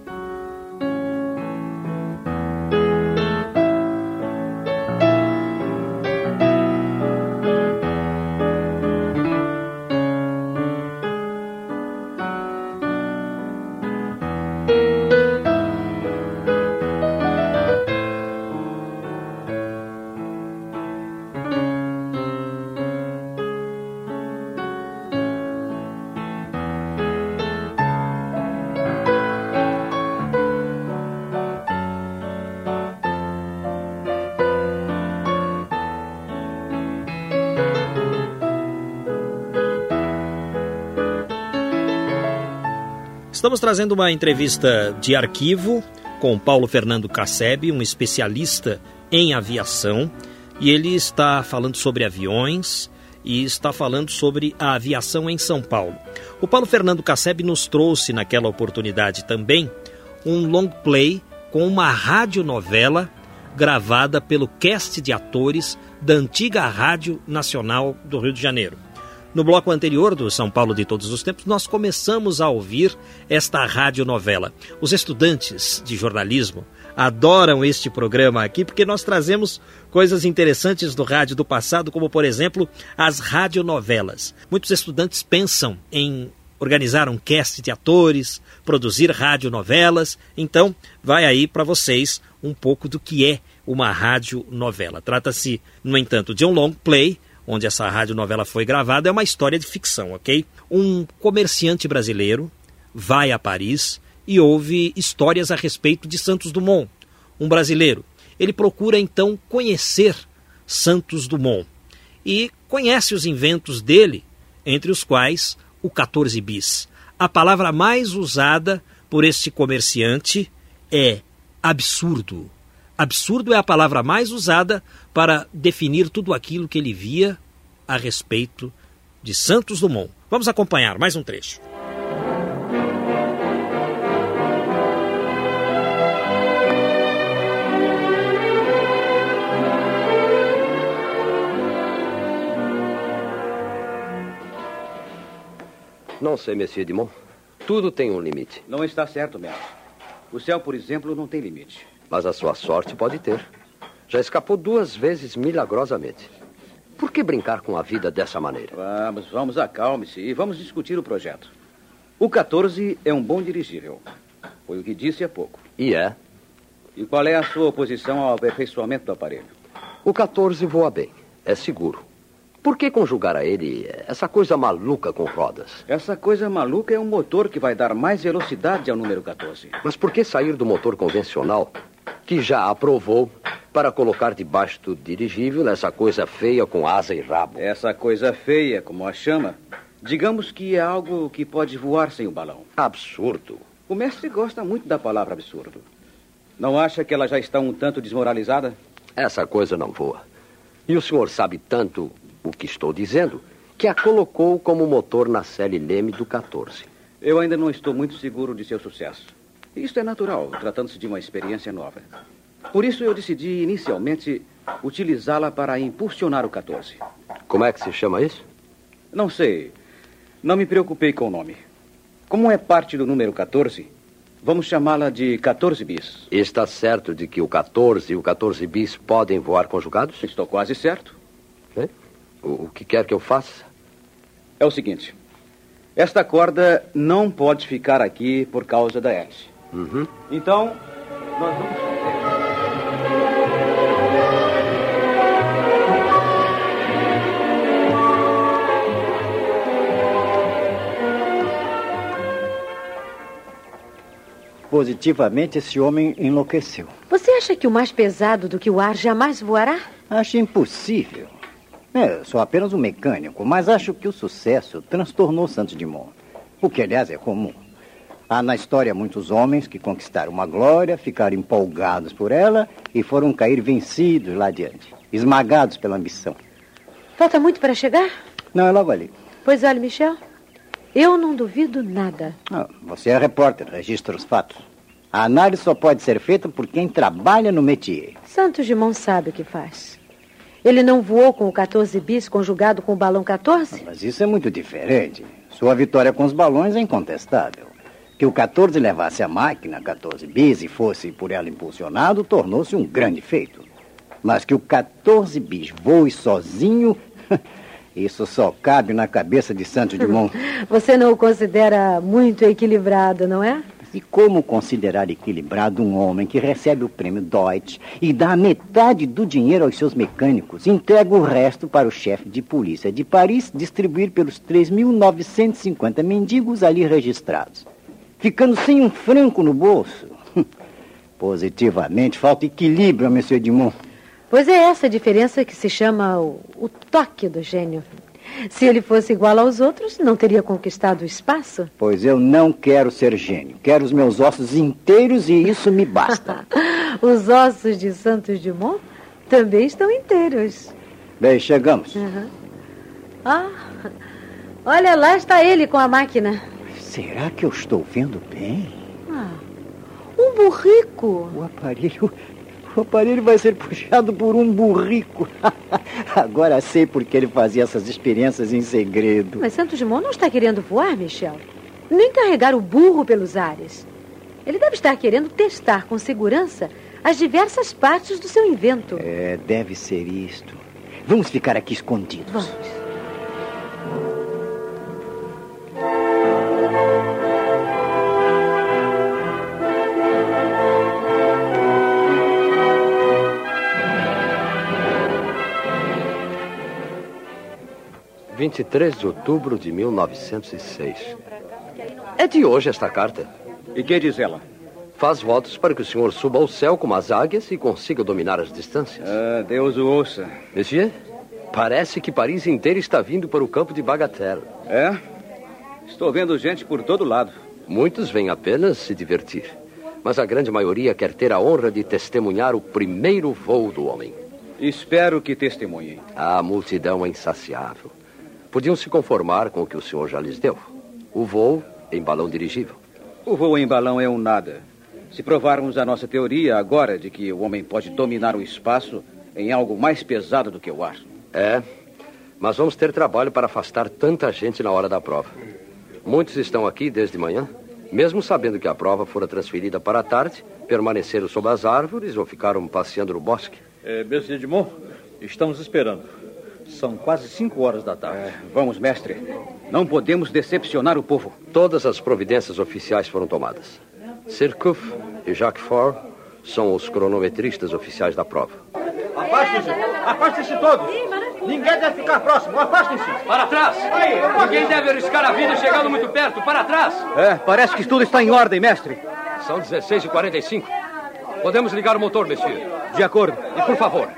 [43.58, 45.82] Estamos trazendo uma entrevista de arquivo
[46.20, 50.08] com Paulo Fernando Casseb, um especialista em aviação,
[50.60, 52.88] e ele está falando sobre aviões
[53.24, 55.96] e está falando sobre a aviação em São Paulo.
[56.40, 59.68] O Paulo Fernando Casseb nos trouxe naquela oportunidade também
[60.24, 63.10] um long play com uma radionovela
[63.56, 68.78] gravada pelo cast de atores da antiga Rádio Nacional do Rio de Janeiro.
[69.34, 72.96] No bloco anterior do São Paulo de Todos os Tempos, nós começamos a ouvir
[73.28, 74.54] esta radionovela.
[74.80, 76.64] Os estudantes de jornalismo
[76.96, 79.60] adoram este programa aqui porque nós trazemos
[79.90, 84.34] coisas interessantes do rádio do passado, como por exemplo as radionovelas.
[84.50, 90.18] Muitos estudantes pensam em organizar um cast de atores, produzir radionovelas.
[90.36, 95.02] Então, vai aí para vocês um pouco do que é uma radionovela.
[95.02, 97.18] Trata-se, no entanto, de um long play
[97.50, 100.44] onde essa radionovela foi gravada, é uma história de ficção, ok?
[100.70, 102.52] Um comerciante brasileiro
[102.94, 106.90] vai a Paris e ouve histórias a respeito de Santos Dumont,
[107.40, 108.04] um brasileiro.
[108.38, 110.14] Ele procura então conhecer
[110.66, 111.66] Santos Dumont
[112.24, 114.22] e conhece os inventos dele,
[114.66, 116.86] entre os quais o 14 bis.
[117.18, 120.52] A palavra mais usada por este comerciante
[120.92, 121.22] é
[121.62, 122.50] absurdo.
[122.98, 124.82] Absurdo é a palavra mais usada
[125.14, 127.38] para definir tudo aquilo que ele via
[127.86, 128.72] a respeito
[129.22, 130.10] de Santos Dumont.
[130.28, 131.60] Vamos acompanhar mais um trecho.
[146.20, 147.12] Não sei, Monsieur Dumont.
[147.64, 148.60] Tudo tem um limite.
[148.66, 149.62] Não está certo, mestre.
[150.32, 151.86] O céu, por exemplo, não tem limite.
[152.10, 153.44] Mas a sua sorte pode ter.
[154.08, 156.30] Já escapou duas vezes milagrosamente.
[156.96, 158.74] Por que brincar com a vida dessa maneira?
[158.74, 161.50] Vamos, vamos, acalme-se e vamos discutir o projeto.
[162.18, 164.00] O 14 é um bom dirigível.
[164.66, 165.60] Foi o que disse há pouco.
[165.78, 166.16] E é?
[166.96, 169.46] E qual é a sua oposição ao aperfeiçoamento do aparelho?
[170.04, 171.10] O 14 voa bem.
[171.44, 172.02] É seguro.
[172.60, 175.84] Por que conjugar a ele essa coisa maluca com rodas?
[175.86, 179.70] Essa coisa maluca é um motor que vai dar mais velocidade ao número 14.
[179.84, 181.72] Mas por que sair do motor convencional,
[182.26, 183.30] que já aprovou,
[183.72, 187.58] para colocar debaixo do dirigível essa coisa feia com asa e rabo?
[187.58, 189.54] Essa coisa feia, como a chama,
[190.02, 192.62] digamos que é algo que pode voar sem o balão.
[192.76, 193.58] Absurdo.
[193.88, 195.82] O mestre gosta muito da palavra absurdo.
[196.58, 198.74] Não acha que ela já está um tanto desmoralizada?
[199.14, 200.22] Essa coisa não voa.
[200.88, 202.10] E o senhor sabe tanto
[202.42, 203.40] o que estou dizendo,
[203.76, 206.84] que a colocou como motor na série Leme do 14.
[207.20, 209.26] Eu ainda não estou muito seguro de seu sucesso.
[209.78, 212.02] Isto é natural, tratando-se de uma experiência nova.
[212.72, 214.42] Por isso eu decidi inicialmente
[214.82, 216.96] utilizá-la para impulsionar o 14.
[217.46, 218.44] Como é que se chama isso?
[219.12, 219.72] Não sei.
[220.42, 221.56] Não me preocupei com o nome.
[222.28, 223.88] Como é parte do número 14,
[224.42, 226.28] vamos chamá-la de 14 bis.
[226.30, 230.22] Está certo de que o 14 e o 14 bis podem voar conjugados?
[230.22, 231.16] Estou quase certo.
[231.76, 231.88] É?
[232.42, 233.64] O, o que quer que eu faça?
[234.60, 235.14] É o seguinte:
[235.96, 239.47] esta corda não pode ficar aqui por causa da hélice.
[239.72, 240.06] Uhum.
[240.30, 240.76] Então,
[241.38, 241.88] nós vamos.
[254.70, 256.86] Positivamente, esse homem enlouqueceu.
[257.08, 259.80] Você acha que o mais pesado do que o ar jamais voará?
[260.10, 261.26] Acho impossível.
[261.94, 266.10] É, sou apenas um mecânico, mas acho que o sucesso transtornou Santos Dumont.
[266.60, 267.52] O que, aliás, é comum.
[268.30, 273.32] Há na história muitos homens que conquistaram uma glória, ficaram empolgados por ela e foram
[273.32, 276.36] cair vencidos lá adiante, esmagados pela ambição.
[277.16, 278.10] Falta muito para chegar?
[278.52, 279.10] Não, é logo ali.
[279.46, 280.14] Pois olha, Michel,
[280.94, 282.36] eu não duvido nada.
[282.50, 284.58] Não, você é repórter, registra os fatos.
[285.10, 288.12] A análise só pode ser feita por quem trabalha no métier.
[288.26, 289.98] Santos Dumont sabe o que faz.
[290.62, 293.84] Ele não voou com o 14 bis conjugado com o balão 14?
[293.86, 295.24] Mas isso é muito diferente.
[295.48, 297.77] Sua vitória com os balões é incontestável.
[298.18, 302.84] Que o 14 levasse a máquina 14 bis e fosse por ela impulsionado tornou-se um
[302.84, 303.62] grande feito.
[304.20, 306.96] Mas que o 14 bis voe sozinho,
[307.94, 310.36] isso só cabe na cabeça de Santos Dumont.
[310.68, 313.62] Você não o considera muito equilibrado, não é?
[313.94, 319.24] E como considerar equilibrado um homem que recebe o prêmio Deutsch e dá metade do
[319.24, 324.10] dinheiro aos seus mecânicos, entrega o resto para o chefe de polícia de Paris distribuir
[324.10, 327.66] pelos 3.950 mendigos ali registrados,
[328.18, 330.06] ficando sem um franco no bolso?
[331.18, 333.74] Positivamente falta equilíbrio, Monsieur Dumont.
[334.30, 337.82] Pois é essa a diferença que se chama o, o toque do gênio.
[338.50, 341.68] Se ele fosse igual aos outros, não teria conquistado o espaço?
[341.78, 343.56] Pois eu não quero ser gênio.
[343.62, 346.46] Quero os meus ossos inteiros e isso me basta.
[347.00, 348.80] os ossos de Santos Dumont
[349.28, 350.74] também estão inteiros.
[351.20, 351.94] Bem, chegamos.
[351.94, 352.28] Uhum.
[353.24, 353.50] Ah,
[354.64, 356.40] olha lá está ele com a máquina.
[356.88, 358.66] Será que eu estou vendo bem?
[359.10, 359.34] Ah,
[360.18, 361.30] um burrico.
[361.36, 362.10] O aparelho
[362.74, 365.28] o aparelho vai ser puxado por um burrico.
[366.16, 369.38] Agora sei por que ele fazia essas experiências em segredo.
[369.40, 371.36] Mas Santos Dumont não está querendo voar, Michel.
[371.90, 373.86] Nem carregar o burro pelos ares.
[374.46, 376.70] Ele deve estar querendo testar com segurança
[377.04, 378.96] as diversas partes do seu invento.
[378.98, 380.56] É, deve ser isto.
[381.06, 382.32] Vamos ficar aqui escondidos.
[382.32, 384.17] Vamos.
[398.38, 401.16] 23 de outubro de 1906.
[402.16, 403.28] É de hoje esta carta.
[403.74, 404.40] E que diz ela?
[404.96, 408.40] Faz votos para que o senhor suba ao céu como as águias e consiga dominar
[408.40, 409.06] as distâncias.
[409.08, 410.28] Ah, Deus o ouça.
[410.54, 410.90] Monsieur,
[411.52, 414.42] parece que Paris inteiro está vindo para o campo de Bagatelle.
[414.66, 414.96] É?
[415.98, 417.32] Estou vendo gente por todo lado.
[417.66, 419.50] Muitos vêm apenas se divertir.
[420.04, 424.14] Mas a grande maioria quer ter a honra de testemunhar o primeiro voo do homem.
[424.60, 425.98] Espero que testemunhem.
[426.14, 427.90] A multidão é insaciável
[428.50, 430.58] podiam se conformar com o que o senhor já lhes deu.
[431.12, 432.76] O voo em balão dirigível.
[433.24, 434.62] O voo em balão é um nada.
[435.12, 439.02] Se provarmos a nossa teoria agora de que o homem pode dominar o espaço
[439.36, 440.96] em algo mais pesado do que o ar.
[441.32, 441.62] É,
[442.38, 445.30] mas vamos ter trabalho para afastar tanta gente na hora da prova.
[446.04, 447.48] Muitos estão aqui desde manhã,
[447.92, 452.26] mesmo sabendo que a prova fora transferida para a tarde, permaneceram sob as árvores ou
[452.26, 453.58] ficaram passeando no bosque.
[453.84, 454.70] É, Monsieur Edmond,
[455.20, 456.02] estamos esperando.
[456.68, 458.18] São quase cinco horas da tarde.
[458.18, 459.16] É, vamos, mestre.
[459.70, 461.32] Não podemos decepcionar o povo.
[461.52, 463.80] Todas as providências oficiais foram tomadas.
[464.26, 464.92] Sirkuf
[465.26, 465.96] e Jacques Faure
[466.44, 468.52] são os cronometristas oficiais da prova.
[469.16, 469.70] Afastem-se!
[469.70, 471.27] Afastem-se todos!
[471.48, 472.60] Ninguém deve ficar próximo!
[472.60, 473.04] Afastem-se!
[473.26, 473.76] Para trás!
[473.92, 476.42] Aí, Ninguém deve arriscar a vida chegando muito perto!
[476.42, 476.94] Para trás!
[477.16, 478.98] É, parece que tudo está em ordem, mestre.
[479.46, 480.68] São 16 e 45
[481.42, 482.66] Podemos ligar o motor, monsieur.
[482.94, 483.38] De acordo.
[483.56, 484.08] E por favor,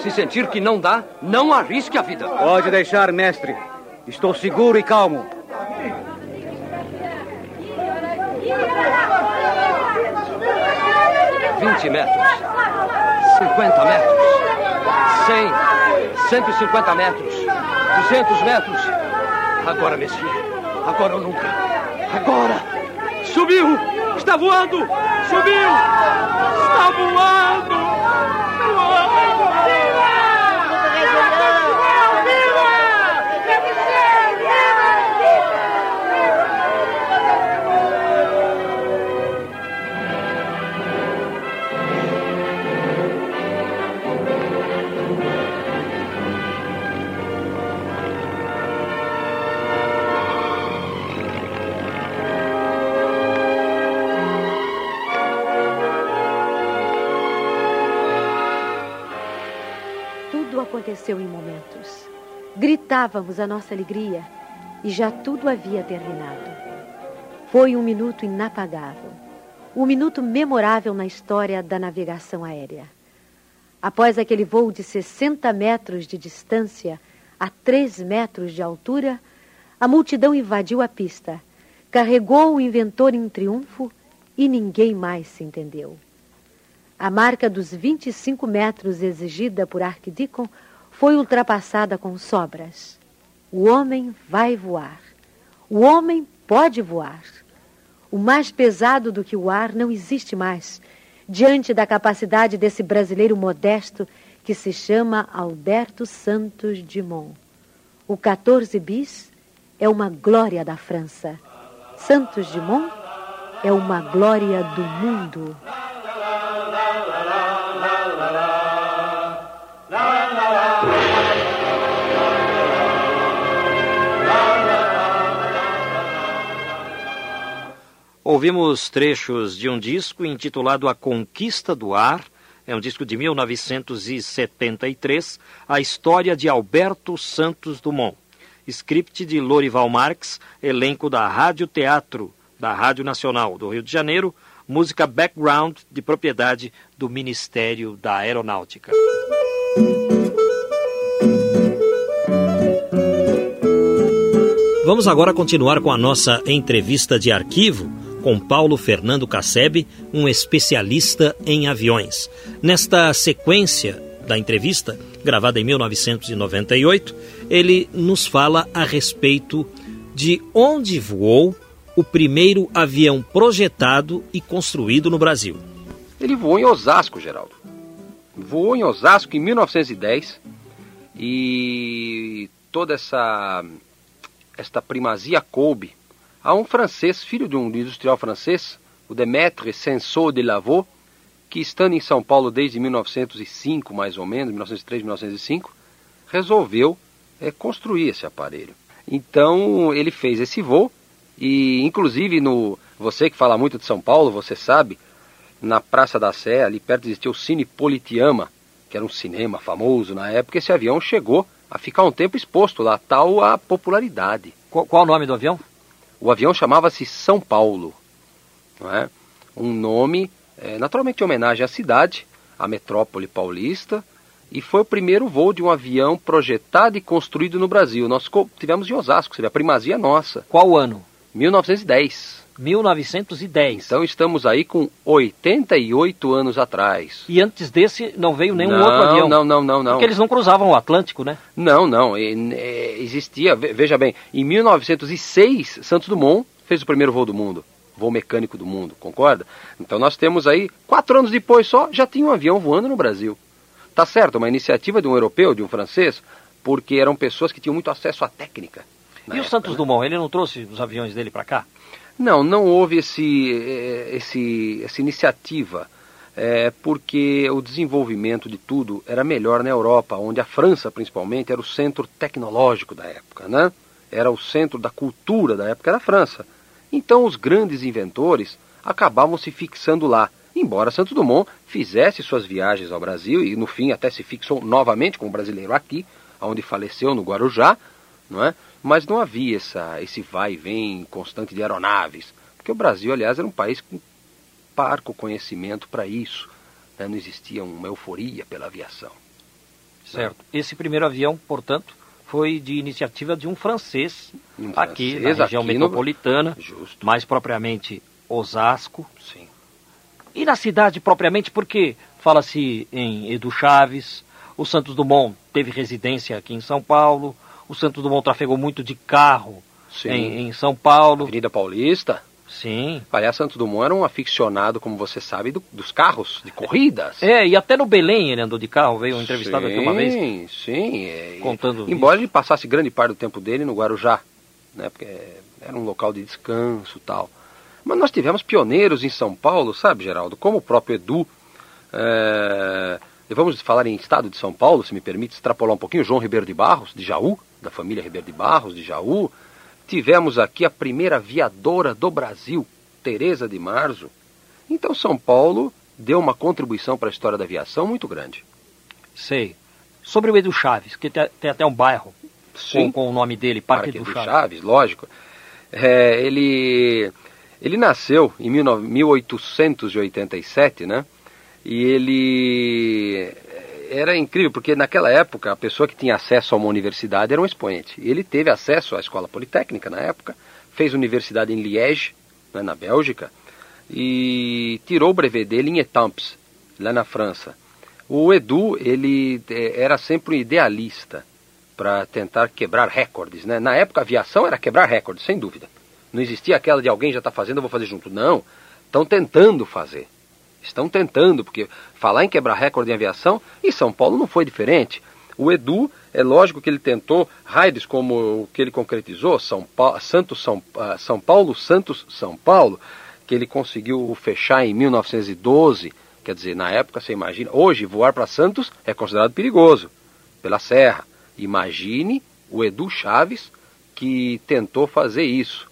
[0.00, 2.28] se sentir que não dá, não arrisque a vida.
[2.28, 3.56] Pode deixar, mestre.
[4.06, 5.26] Estou seguro e calmo.
[11.58, 12.26] Vinte metros.
[13.38, 14.55] Cinquenta metros.
[15.26, 15.52] Cem.
[16.28, 17.34] Cento e cinquenta metros.
[18.02, 18.80] Duzentos metros.
[19.66, 20.30] Agora, monsieur.
[20.86, 21.48] Agora ou nunca.
[22.14, 22.62] Agora.
[23.24, 23.78] Subiu!
[24.16, 24.78] Está voando!
[25.28, 25.70] Subiu!
[26.62, 27.76] Está voando!
[60.96, 62.08] Aconteceu em momentos.
[62.56, 64.24] Gritávamos a nossa alegria
[64.82, 66.50] e já tudo havia terminado.
[67.52, 69.10] Foi um minuto inapagável,
[69.76, 72.84] um minuto memorável na história da navegação aérea.
[73.80, 76.98] Após aquele voo de 60 metros de distância,
[77.38, 79.20] a três metros de altura,
[79.78, 81.42] a multidão invadiu a pista,
[81.90, 83.92] carregou o inventor em triunfo
[84.36, 85.98] e ninguém mais se entendeu.
[86.98, 90.48] A marca dos 25 metros exigida por Arquideacon
[90.98, 92.98] foi ultrapassada com sobras.
[93.52, 94.98] O homem vai voar.
[95.68, 97.22] O homem pode voar.
[98.10, 100.80] O mais pesado do que o ar não existe mais,
[101.28, 104.08] diante da capacidade desse brasileiro modesto
[104.42, 107.34] que se chama Alberto Santos Dumont.
[108.08, 109.30] O 14 bis
[109.78, 111.38] é uma glória da França.
[111.96, 112.90] Santos Dumont
[113.62, 115.56] é uma glória do mundo.
[128.28, 132.24] Ouvimos trechos de um disco intitulado A Conquista do Ar,
[132.66, 138.16] é um disco de 1973, a história de Alberto Santos Dumont.
[138.66, 144.34] Script de Lorival Marx, elenco da Rádio Teatro da Rádio Nacional do Rio de Janeiro,
[144.66, 148.90] música background de propriedade do Ministério da Aeronáutica.
[154.84, 157.95] Vamos agora continuar com a nossa entrevista de arquivo
[158.26, 162.28] com Paulo Fernando Casseb, um especialista em aviões.
[162.60, 167.14] Nesta sequência da entrevista, gravada em 1998,
[167.48, 169.64] ele nos fala a respeito
[170.12, 171.54] de onde voou
[171.94, 175.56] o primeiro avião projetado e construído no Brasil.
[176.20, 177.54] Ele voou em Osasco, Geraldo.
[178.36, 180.40] Voou em Osasco em 1910
[181.16, 183.64] e toda essa
[184.58, 185.95] esta primazia coube
[186.46, 188.78] Há um francês, filho de um industrial francês,
[189.08, 190.86] o Demetre Sensot de Lavaux,
[191.50, 195.74] que estando em São Paulo desde 1905, mais ou menos, 1903, 1905,
[196.28, 196.96] resolveu
[197.40, 198.76] é, construir esse aparelho.
[199.08, 200.92] Então ele fez esse voo
[201.36, 204.96] e, inclusive, no você que fala muito de São Paulo, você sabe,
[205.60, 208.52] na Praça da Sé, ali perto existia o Cine Politiama,
[208.88, 210.58] que era um cinema famoso na época.
[210.58, 214.54] Esse avião chegou a ficar um tempo exposto lá, tal a popularidade.
[214.70, 215.58] Qual, qual o nome do avião?
[216.20, 217.94] O avião chamava-se São Paulo,
[218.80, 219.10] não é?
[219.56, 222.26] um nome é, naturalmente em homenagem à cidade,
[222.58, 224.04] à metrópole paulista,
[224.50, 228.08] e foi o primeiro voo de um avião projetado e construído no Brasil.
[228.08, 230.46] Nós tivemos em Osasco, seria a primazia nossa.
[230.48, 231.04] Qual ano?
[231.34, 232.45] 1910.
[232.58, 233.86] 1910.
[233.86, 237.24] Então estamos aí com 88 anos atrás.
[237.28, 239.28] E antes desse não veio nenhum não, outro avião?
[239.28, 239.92] Não, não, não, não.
[239.92, 241.38] Porque eles não cruzavam o Atlântico, né?
[241.56, 242.16] Não, não.
[242.16, 247.64] Existia, veja bem, em 1906, Santos Dumont fez o primeiro voo do mundo.
[247.96, 249.46] Voo mecânico do mundo, concorda?
[249.80, 253.38] Então nós temos aí, quatro anos depois só, já tinha um avião voando no Brasil.
[253.94, 256.22] Tá certo, uma iniciativa de um europeu, de um francês,
[256.62, 258.84] porque eram pessoas que tinham muito acesso à técnica.
[259.26, 259.76] E época, o Santos né?
[259.76, 261.66] Dumont, ele não trouxe os aviões dele para cá?
[262.18, 265.88] Não, não houve esse, eh, esse, essa iniciativa,
[266.36, 271.60] é, porque o desenvolvimento de tudo era melhor na Europa, onde a França, principalmente, era
[271.60, 273.72] o centro tecnológico da época, né?
[274.10, 276.46] Era o centro da cultura da época da França.
[276.92, 283.00] Então os grandes inventores acabavam se fixando lá, embora Santos Dumont fizesse suas viagens ao
[283.00, 286.06] Brasil e no fim até se fixou novamente como brasileiro aqui,
[286.40, 287.76] onde faleceu no Guarujá,
[288.30, 288.54] não é?
[288.86, 293.36] Mas não havia essa, esse vai e vem constante de aeronaves, porque o Brasil, aliás,
[293.36, 293.98] era um país com
[294.76, 296.48] parco conhecimento para isso.
[296.96, 297.08] Né?
[297.08, 299.10] Não existia uma euforia pela aviação.
[300.04, 300.36] Certo.
[300.52, 301.96] Esse primeiro avião, portanto,
[302.28, 306.88] foi de iniciativa de um francês, um aqui francês, na região aqui metropolitana, no...
[307.02, 309.04] mais propriamente Osasco.
[309.20, 309.48] Sim.
[310.32, 314.24] E na cidade propriamente, porque fala-se em Edu Chaves,
[314.56, 317.34] o Santos Dumont teve residência aqui em São Paulo,
[317.68, 319.62] o Santos Dumont trafegou muito de carro
[320.04, 321.24] em, em, São Paulo.
[321.24, 322.22] Avenida Paulista.
[322.48, 323.02] Sim.
[323.12, 327.22] Aliás, Santos Dumont era um aficionado, como você sabe, do, dos carros, de corridas.
[327.22, 329.92] É, e até no Belém ele andou de carro, veio um entrevistado sim, aqui uma
[329.92, 330.12] vez.
[330.12, 331.06] Sim, sim.
[331.06, 332.24] É, contando embora isso.
[332.24, 334.20] ele passasse grande parte do tempo dele no Guarujá,
[334.74, 335.06] né, porque
[335.60, 337.28] era um local de descanso tal.
[337.84, 340.36] Mas nós tivemos pioneiros em São Paulo, sabe, Geraldo?
[340.36, 341.26] Como o próprio Edu.
[341.92, 342.98] É...
[343.28, 346.04] Vamos falar em estado de São Paulo, se me permite extrapolar um pouquinho.
[346.04, 349.30] João Ribeiro de Barros, de Jaú, da família Ribeiro de Barros, de Jaú.
[349.86, 352.66] Tivemos aqui a primeira aviadora do Brasil,
[353.02, 354.10] Teresa de Marzo.
[354.70, 358.42] Então São Paulo deu uma contribuição para a história da aviação muito grande.
[359.14, 359.54] Sei.
[360.02, 362.14] Sobre o Edu Chaves, que tem, até um bairro
[362.72, 364.32] com, com, o nome dele, Parque, Parque Edu, Chaves.
[364.32, 364.62] Chaves.
[364.62, 365.08] lógico.
[365.72, 367.12] É, ele,
[367.60, 371.04] ele nasceu em 1887, né?
[371.64, 373.34] E ele
[373.90, 377.46] era incrível, porque naquela época a pessoa que tinha acesso a uma universidade era um
[377.46, 378.00] expoente.
[378.00, 380.36] Ele teve acesso à escola politécnica na época,
[380.72, 382.14] fez universidade em Liège,
[382.52, 383.30] né, na Bélgica,
[383.90, 386.36] e tirou o brevet dele em Etampes,
[386.78, 387.56] lá na França.
[388.08, 391.24] O Edu, ele eh, era sempre um idealista
[391.76, 393.44] para tentar quebrar recordes.
[393.44, 393.60] Né?
[393.60, 395.68] Na época, a aviação era quebrar recordes, sem dúvida.
[396.12, 398.08] Não existia aquela de alguém já está fazendo, eu vou fazer junto.
[398.08, 398.42] Não,
[398.86, 400.08] estão tentando fazer.
[400.66, 405.02] Estão tentando, porque falar em quebrar recorde em aviação, e São Paulo não foi diferente.
[405.38, 410.00] O Edu, é lógico que ele tentou raids como o que ele concretizou, São, pa
[410.00, 412.80] Santos, São, uh, São Paulo, Santos, São Paulo,
[413.26, 415.92] que ele conseguiu fechar em 1912.
[416.24, 419.90] Quer dizer, na época, você imagina, hoje voar para Santos é considerado perigoso,
[420.40, 421.04] pela serra.
[421.36, 423.52] Imagine o Edu Chaves
[423.94, 425.68] que tentou fazer isso.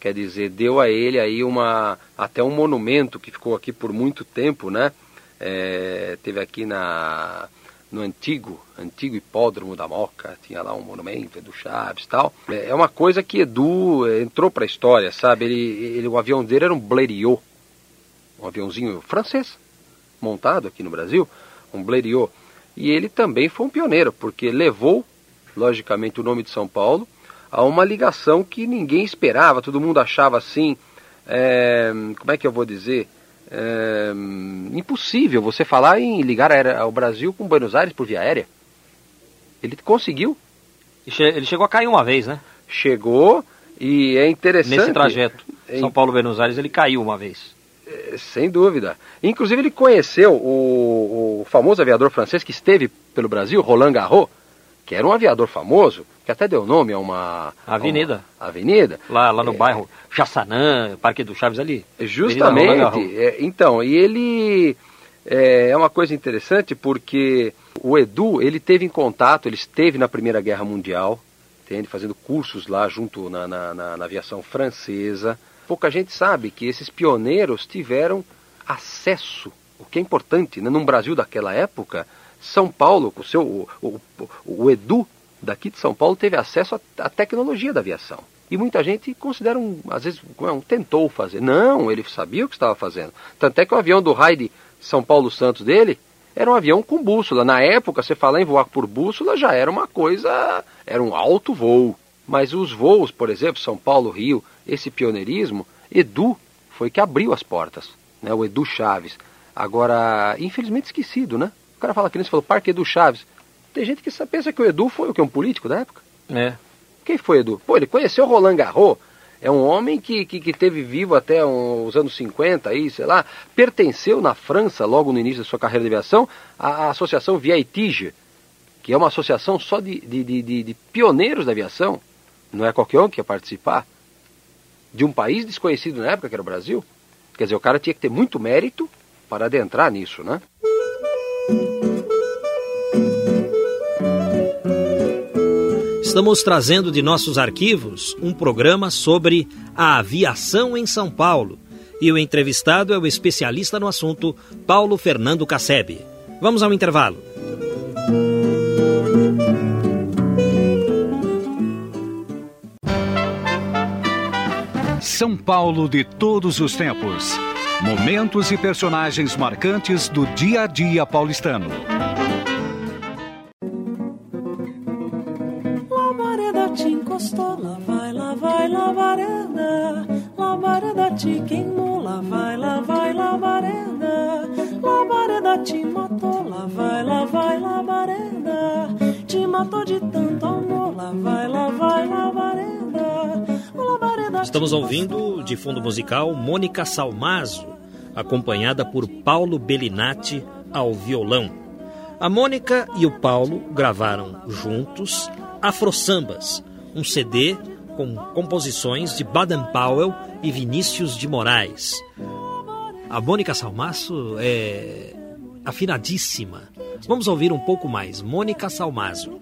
[0.00, 4.24] Quer dizer, deu a ele aí uma até um monumento que ficou aqui por muito
[4.24, 4.92] tempo, né?
[5.38, 7.48] É, teve aqui na
[7.92, 12.32] no antigo antigo hipódromo da Moca tinha lá um monumento Edu Chaves tal.
[12.48, 15.44] É, é uma coisa que Edu entrou para a história, sabe?
[15.44, 17.42] Ele, ele o avião dele era um Blériot,
[18.40, 19.58] um aviãozinho francês
[20.18, 21.28] montado aqui no Brasil,
[21.74, 22.30] um Blériot.
[22.74, 25.04] E ele também foi um pioneiro, porque levou,
[25.54, 27.06] logicamente, o nome de São Paulo
[27.50, 30.76] a uma ligação que ninguém esperava, todo mundo achava assim,
[31.26, 33.08] é, como é que eu vou dizer?
[33.50, 34.12] É,
[34.72, 38.46] impossível você falar em ligar ao Brasil com Buenos Aires por via aérea.
[39.62, 40.36] Ele conseguiu.
[41.18, 42.38] Ele chegou a cair uma vez, né?
[42.68, 43.44] Chegou
[43.80, 44.76] e é interessante.
[44.76, 45.44] Nesse trajeto,
[45.80, 47.54] São Paulo-Buenos Aires, ele caiu uma vez.
[47.86, 48.96] É, sem dúvida.
[49.22, 54.28] Inclusive ele conheceu o, o famoso aviador francês que esteve pelo Brasil, Roland Garros,
[54.86, 58.24] que era um aviador famoso, que até deu nome a uma avenida.
[58.40, 59.00] Uma avenida.
[59.08, 61.84] Lá, lá no é, bairro Jaçanã, Parque do Chaves ali.
[61.98, 63.16] Justamente.
[63.16, 64.76] É, então, e ele
[65.26, 67.52] é, é uma coisa interessante porque
[67.82, 71.18] o Edu, ele teve em contato, ele esteve na Primeira Guerra Mundial,
[71.64, 71.88] entende?
[71.88, 75.38] fazendo cursos lá junto na, na, na, na aviação francesa.
[75.66, 78.24] Pouca gente sabe que esses pioneiros tiveram
[78.66, 79.50] acesso,
[79.80, 80.70] o que é importante, né?
[80.70, 82.06] num Brasil daquela época,
[82.40, 84.00] São Paulo, com o seu o, o,
[84.46, 85.06] o Edu
[85.42, 88.18] daqui de São Paulo teve acesso à, tecnologia da aviação.
[88.50, 91.40] E muita gente considera, um, às vezes, um, tentou fazer.
[91.40, 93.12] Não, ele sabia o que estava fazendo.
[93.38, 95.98] Tanto é que o avião do raid São Paulo Santos dele
[96.34, 97.44] era um avião com bússola.
[97.44, 101.54] Na época, você falar em voar por bússola já era uma coisa, era um alto
[101.54, 101.96] voo.
[102.26, 106.36] Mas os voos, por exemplo, São Paulo-Rio, esse pioneirismo, Edu
[106.70, 107.90] foi que abriu as portas.
[108.22, 108.32] Né?
[108.32, 109.18] O Edu Chaves.
[109.54, 111.52] Agora, infelizmente esquecido, né?
[111.76, 113.26] O cara fala que você falou, Parque Edu Chaves.
[113.72, 115.22] Tem gente que pensa que o Edu foi o que?
[115.22, 116.02] Um político da época?
[116.28, 116.54] É.
[117.04, 117.60] Quem foi Edu?
[117.66, 118.98] Pô, ele conheceu Roland Garros.
[119.42, 123.24] É um homem que, que, que, teve vivo até os anos 50, aí, sei lá,
[123.56, 128.12] pertenceu na França, logo no início da sua carreira de aviação, à Associação Viaitige,
[128.82, 132.00] que é uma associação só de, de, de, de, pioneiros da aviação.
[132.52, 133.86] Não é qualquer um que ia participar.
[134.92, 136.84] De um país desconhecido na época, que era o Brasil.
[137.38, 138.90] Quer dizer, o cara tinha que ter muito mérito
[139.28, 140.42] para adentrar nisso, né?
[146.10, 149.46] Estamos trazendo de nossos arquivos um programa sobre
[149.76, 151.56] a aviação em São Paulo.
[152.00, 154.34] E o entrevistado é o especialista no assunto,
[154.66, 156.00] Paulo Fernando Cassebe.
[156.42, 157.16] Vamos ao intervalo.
[165.00, 167.38] São Paulo de todos os tempos.
[167.82, 171.68] Momentos e personagens marcantes do dia a dia paulistano.
[185.62, 188.88] Te matou, lá vai, lá vai, labareda.
[189.26, 193.44] Te matou de tanto amor, lá vai, lá vai, labareda.
[193.74, 197.66] labareda Estamos ouvindo de fundo musical Mônica Salmazo,
[198.14, 201.50] acompanhada por Paulo Bellinati ao violão.
[202.18, 205.30] A Mônica e o Paulo gravaram juntos
[205.62, 206.62] Afro Sambas,
[206.94, 207.56] um CD
[207.96, 212.00] com composições de Baden Powell e Vinícius de Moraes.
[213.08, 215.19] A Mônica Salmaço é
[215.64, 216.68] afinadíssima.
[217.06, 218.22] Vamos ouvir um pouco mais.
[218.22, 219.40] Mônica Salmazo.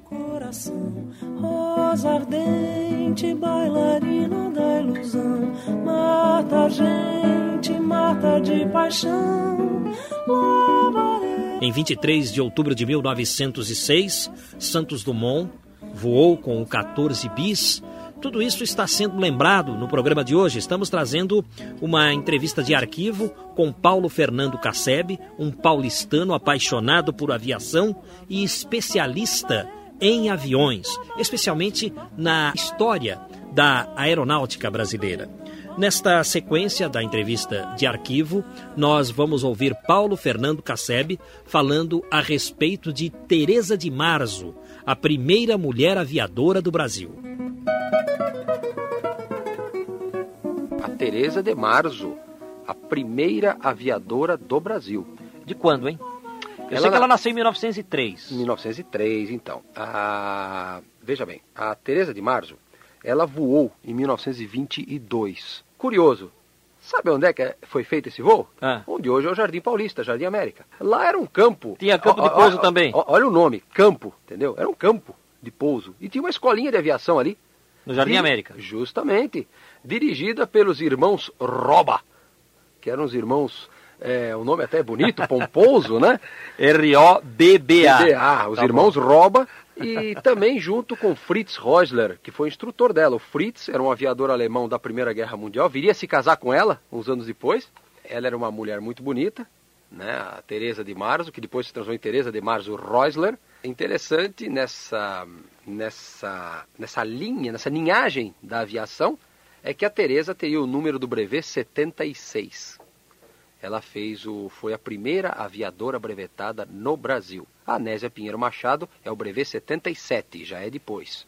[1.40, 5.52] Rosa ardente, bailarina da ilusão,
[5.84, 9.58] mata a gente, mata de paixão.
[11.60, 15.50] Em 23 de outubro de 1906, Santos Dumont
[15.92, 17.82] voou com o 14 bis
[18.20, 20.58] Tudo isso está sendo lembrado no programa de hoje.
[20.58, 21.44] Estamos trazendo
[21.80, 27.94] uma entrevista de arquivo com Paulo Fernando Casseb, um paulistano apaixonado por aviação
[28.28, 29.68] e especialista
[30.00, 33.20] em aviões, especialmente na história
[33.52, 35.30] da aeronáutica brasileira.
[35.76, 38.44] Nesta sequência da entrevista de arquivo,
[38.76, 45.56] nós vamos ouvir Paulo Fernando Casseb falando a respeito de Teresa de Marzo, a primeira
[45.56, 47.27] mulher aviadora do Brasil.
[50.82, 52.16] A Teresa de Marzo,
[52.66, 55.06] a primeira aviadora do Brasil.
[55.44, 55.98] De quando, hein?
[56.58, 58.30] Eu Ela sei que ela nasceu em 1903.
[58.32, 59.62] 1903, então.
[59.74, 60.80] A...
[61.02, 62.56] Veja bem, a Teresa de Marzo,
[63.02, 65.64] ela voou em 1922.
[65.78, 66.30] Curioso,
[66.80, 68.46] sabe onde é que foi feito esse voo?
[68.60, 68.82] Ah.
[68.86, 70.66] Onde hoje é o Jardim Paulista, Jardim América.
[70.78, 71.76] Lá era um campo.
[71.78, 72.90] Tinha campo de ó, pouso ó, também.
[72.94, 74.54] ó, Olha o nome, campo, entendeu?
[74.58, 75.94] Era um campo de pouso.
[75.98, 77.38] E tinha uma escolinha de aviação ali.
[77.88, 78.54] No Jardim Di- América.
[78.58, 79.48] Justamente.
[79.84, 82.00] Dirigida pelos irmãos Roba,
[82.80, 83.68] que eram os irmãos.
[84.00, 86.20] é, o nome até é bonito, pomposo, né?
[86.58, 87.98] R-O-B-B-A.
[87.98, 93.16] BBA, os Tá irmãos Roba, e também junto com Fritz Reusler, que foi instrutor dela.
[93.16, 96.80] O Fritz era um aviador alemão da Primeira Guerra Mundial, viria se casar com ela
[96.92, 97.68] uns anos depois.
[98.04, 99.46] Ela era uma mulher muito bonita,
[99.90, 100.12] né?
[100.12, 103.38] a Teresa de Marzo, que depois se transformou em Teresa de Marzo Reusler.
[103.64, 105.26] Interessante nessa,
[105.66, 109.18] nessa, nessa linha, nessa linhagem da aviação,
[109.62, 112.78] é que a Teresa teria o número do brevet 76.
[113.60, 117.46] Ela fez o, foi a primeira aviadora brevetada no Brasil.
[117.66, 121.26] A Anésia Pinheiro Machado é o brevet 77, já é depois.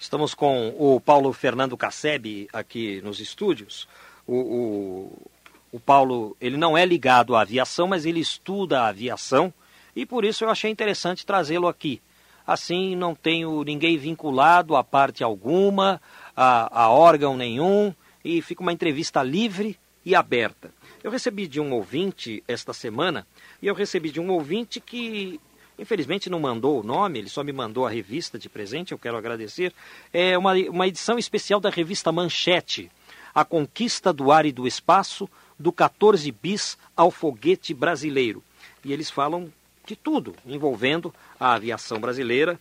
[0.00, 3.86] Estamos com o Paulo Fernando Casseb aqui nos estúdios.
[4.26, 5.30] O, o,
[5.72, 9.52] o Paulo, ele não é ligado à aviação, mas ele estuda a aviação
[9.96, 12.00] e por isso eu achei interessante trazê-lo aqui.
[12.46, 16.00] Assim, não tenho ninguém vinculado a parte alguma,
[16.36, 17.94] a, a órgão nenhum,
[18.24, 20.72] e fica uma entrevista livre e aberta.
[21.02, 23.26] Eu recebi de um ouvinte esta semana,
[23.60, 25.40] e eu recebi de um ouvinte que
[25.78, 29.16] Infelizmente não mandou o nome, ele só me mandou a revista de presente, eu quero
[29.16, 29.72] agradecer.
[30.12, 32.90] É uma, uma edição especial da revista Manchete,
[33.34, 35.28] A Conquista do Ar e do Espaço,
[35.62, 38.42] do 14 bis ao foguete brasileiro.
[38.84, 39.50] E eles falam
[39.86, 42.58] de tudo envolvendo a aviação brasileira.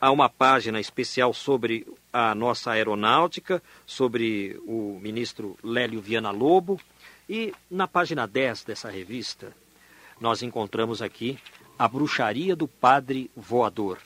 [0.00, 6.80] Há uma página especial sobre a nossa aeronáutica, sobre o ministro Lélio Viana Lobo.
[7.28, 9.52] E na página 10 dessa revista,
[10.18, 11.38] nós encontramos aqui
[11.78, 13.98] a bruxaria do padre voador.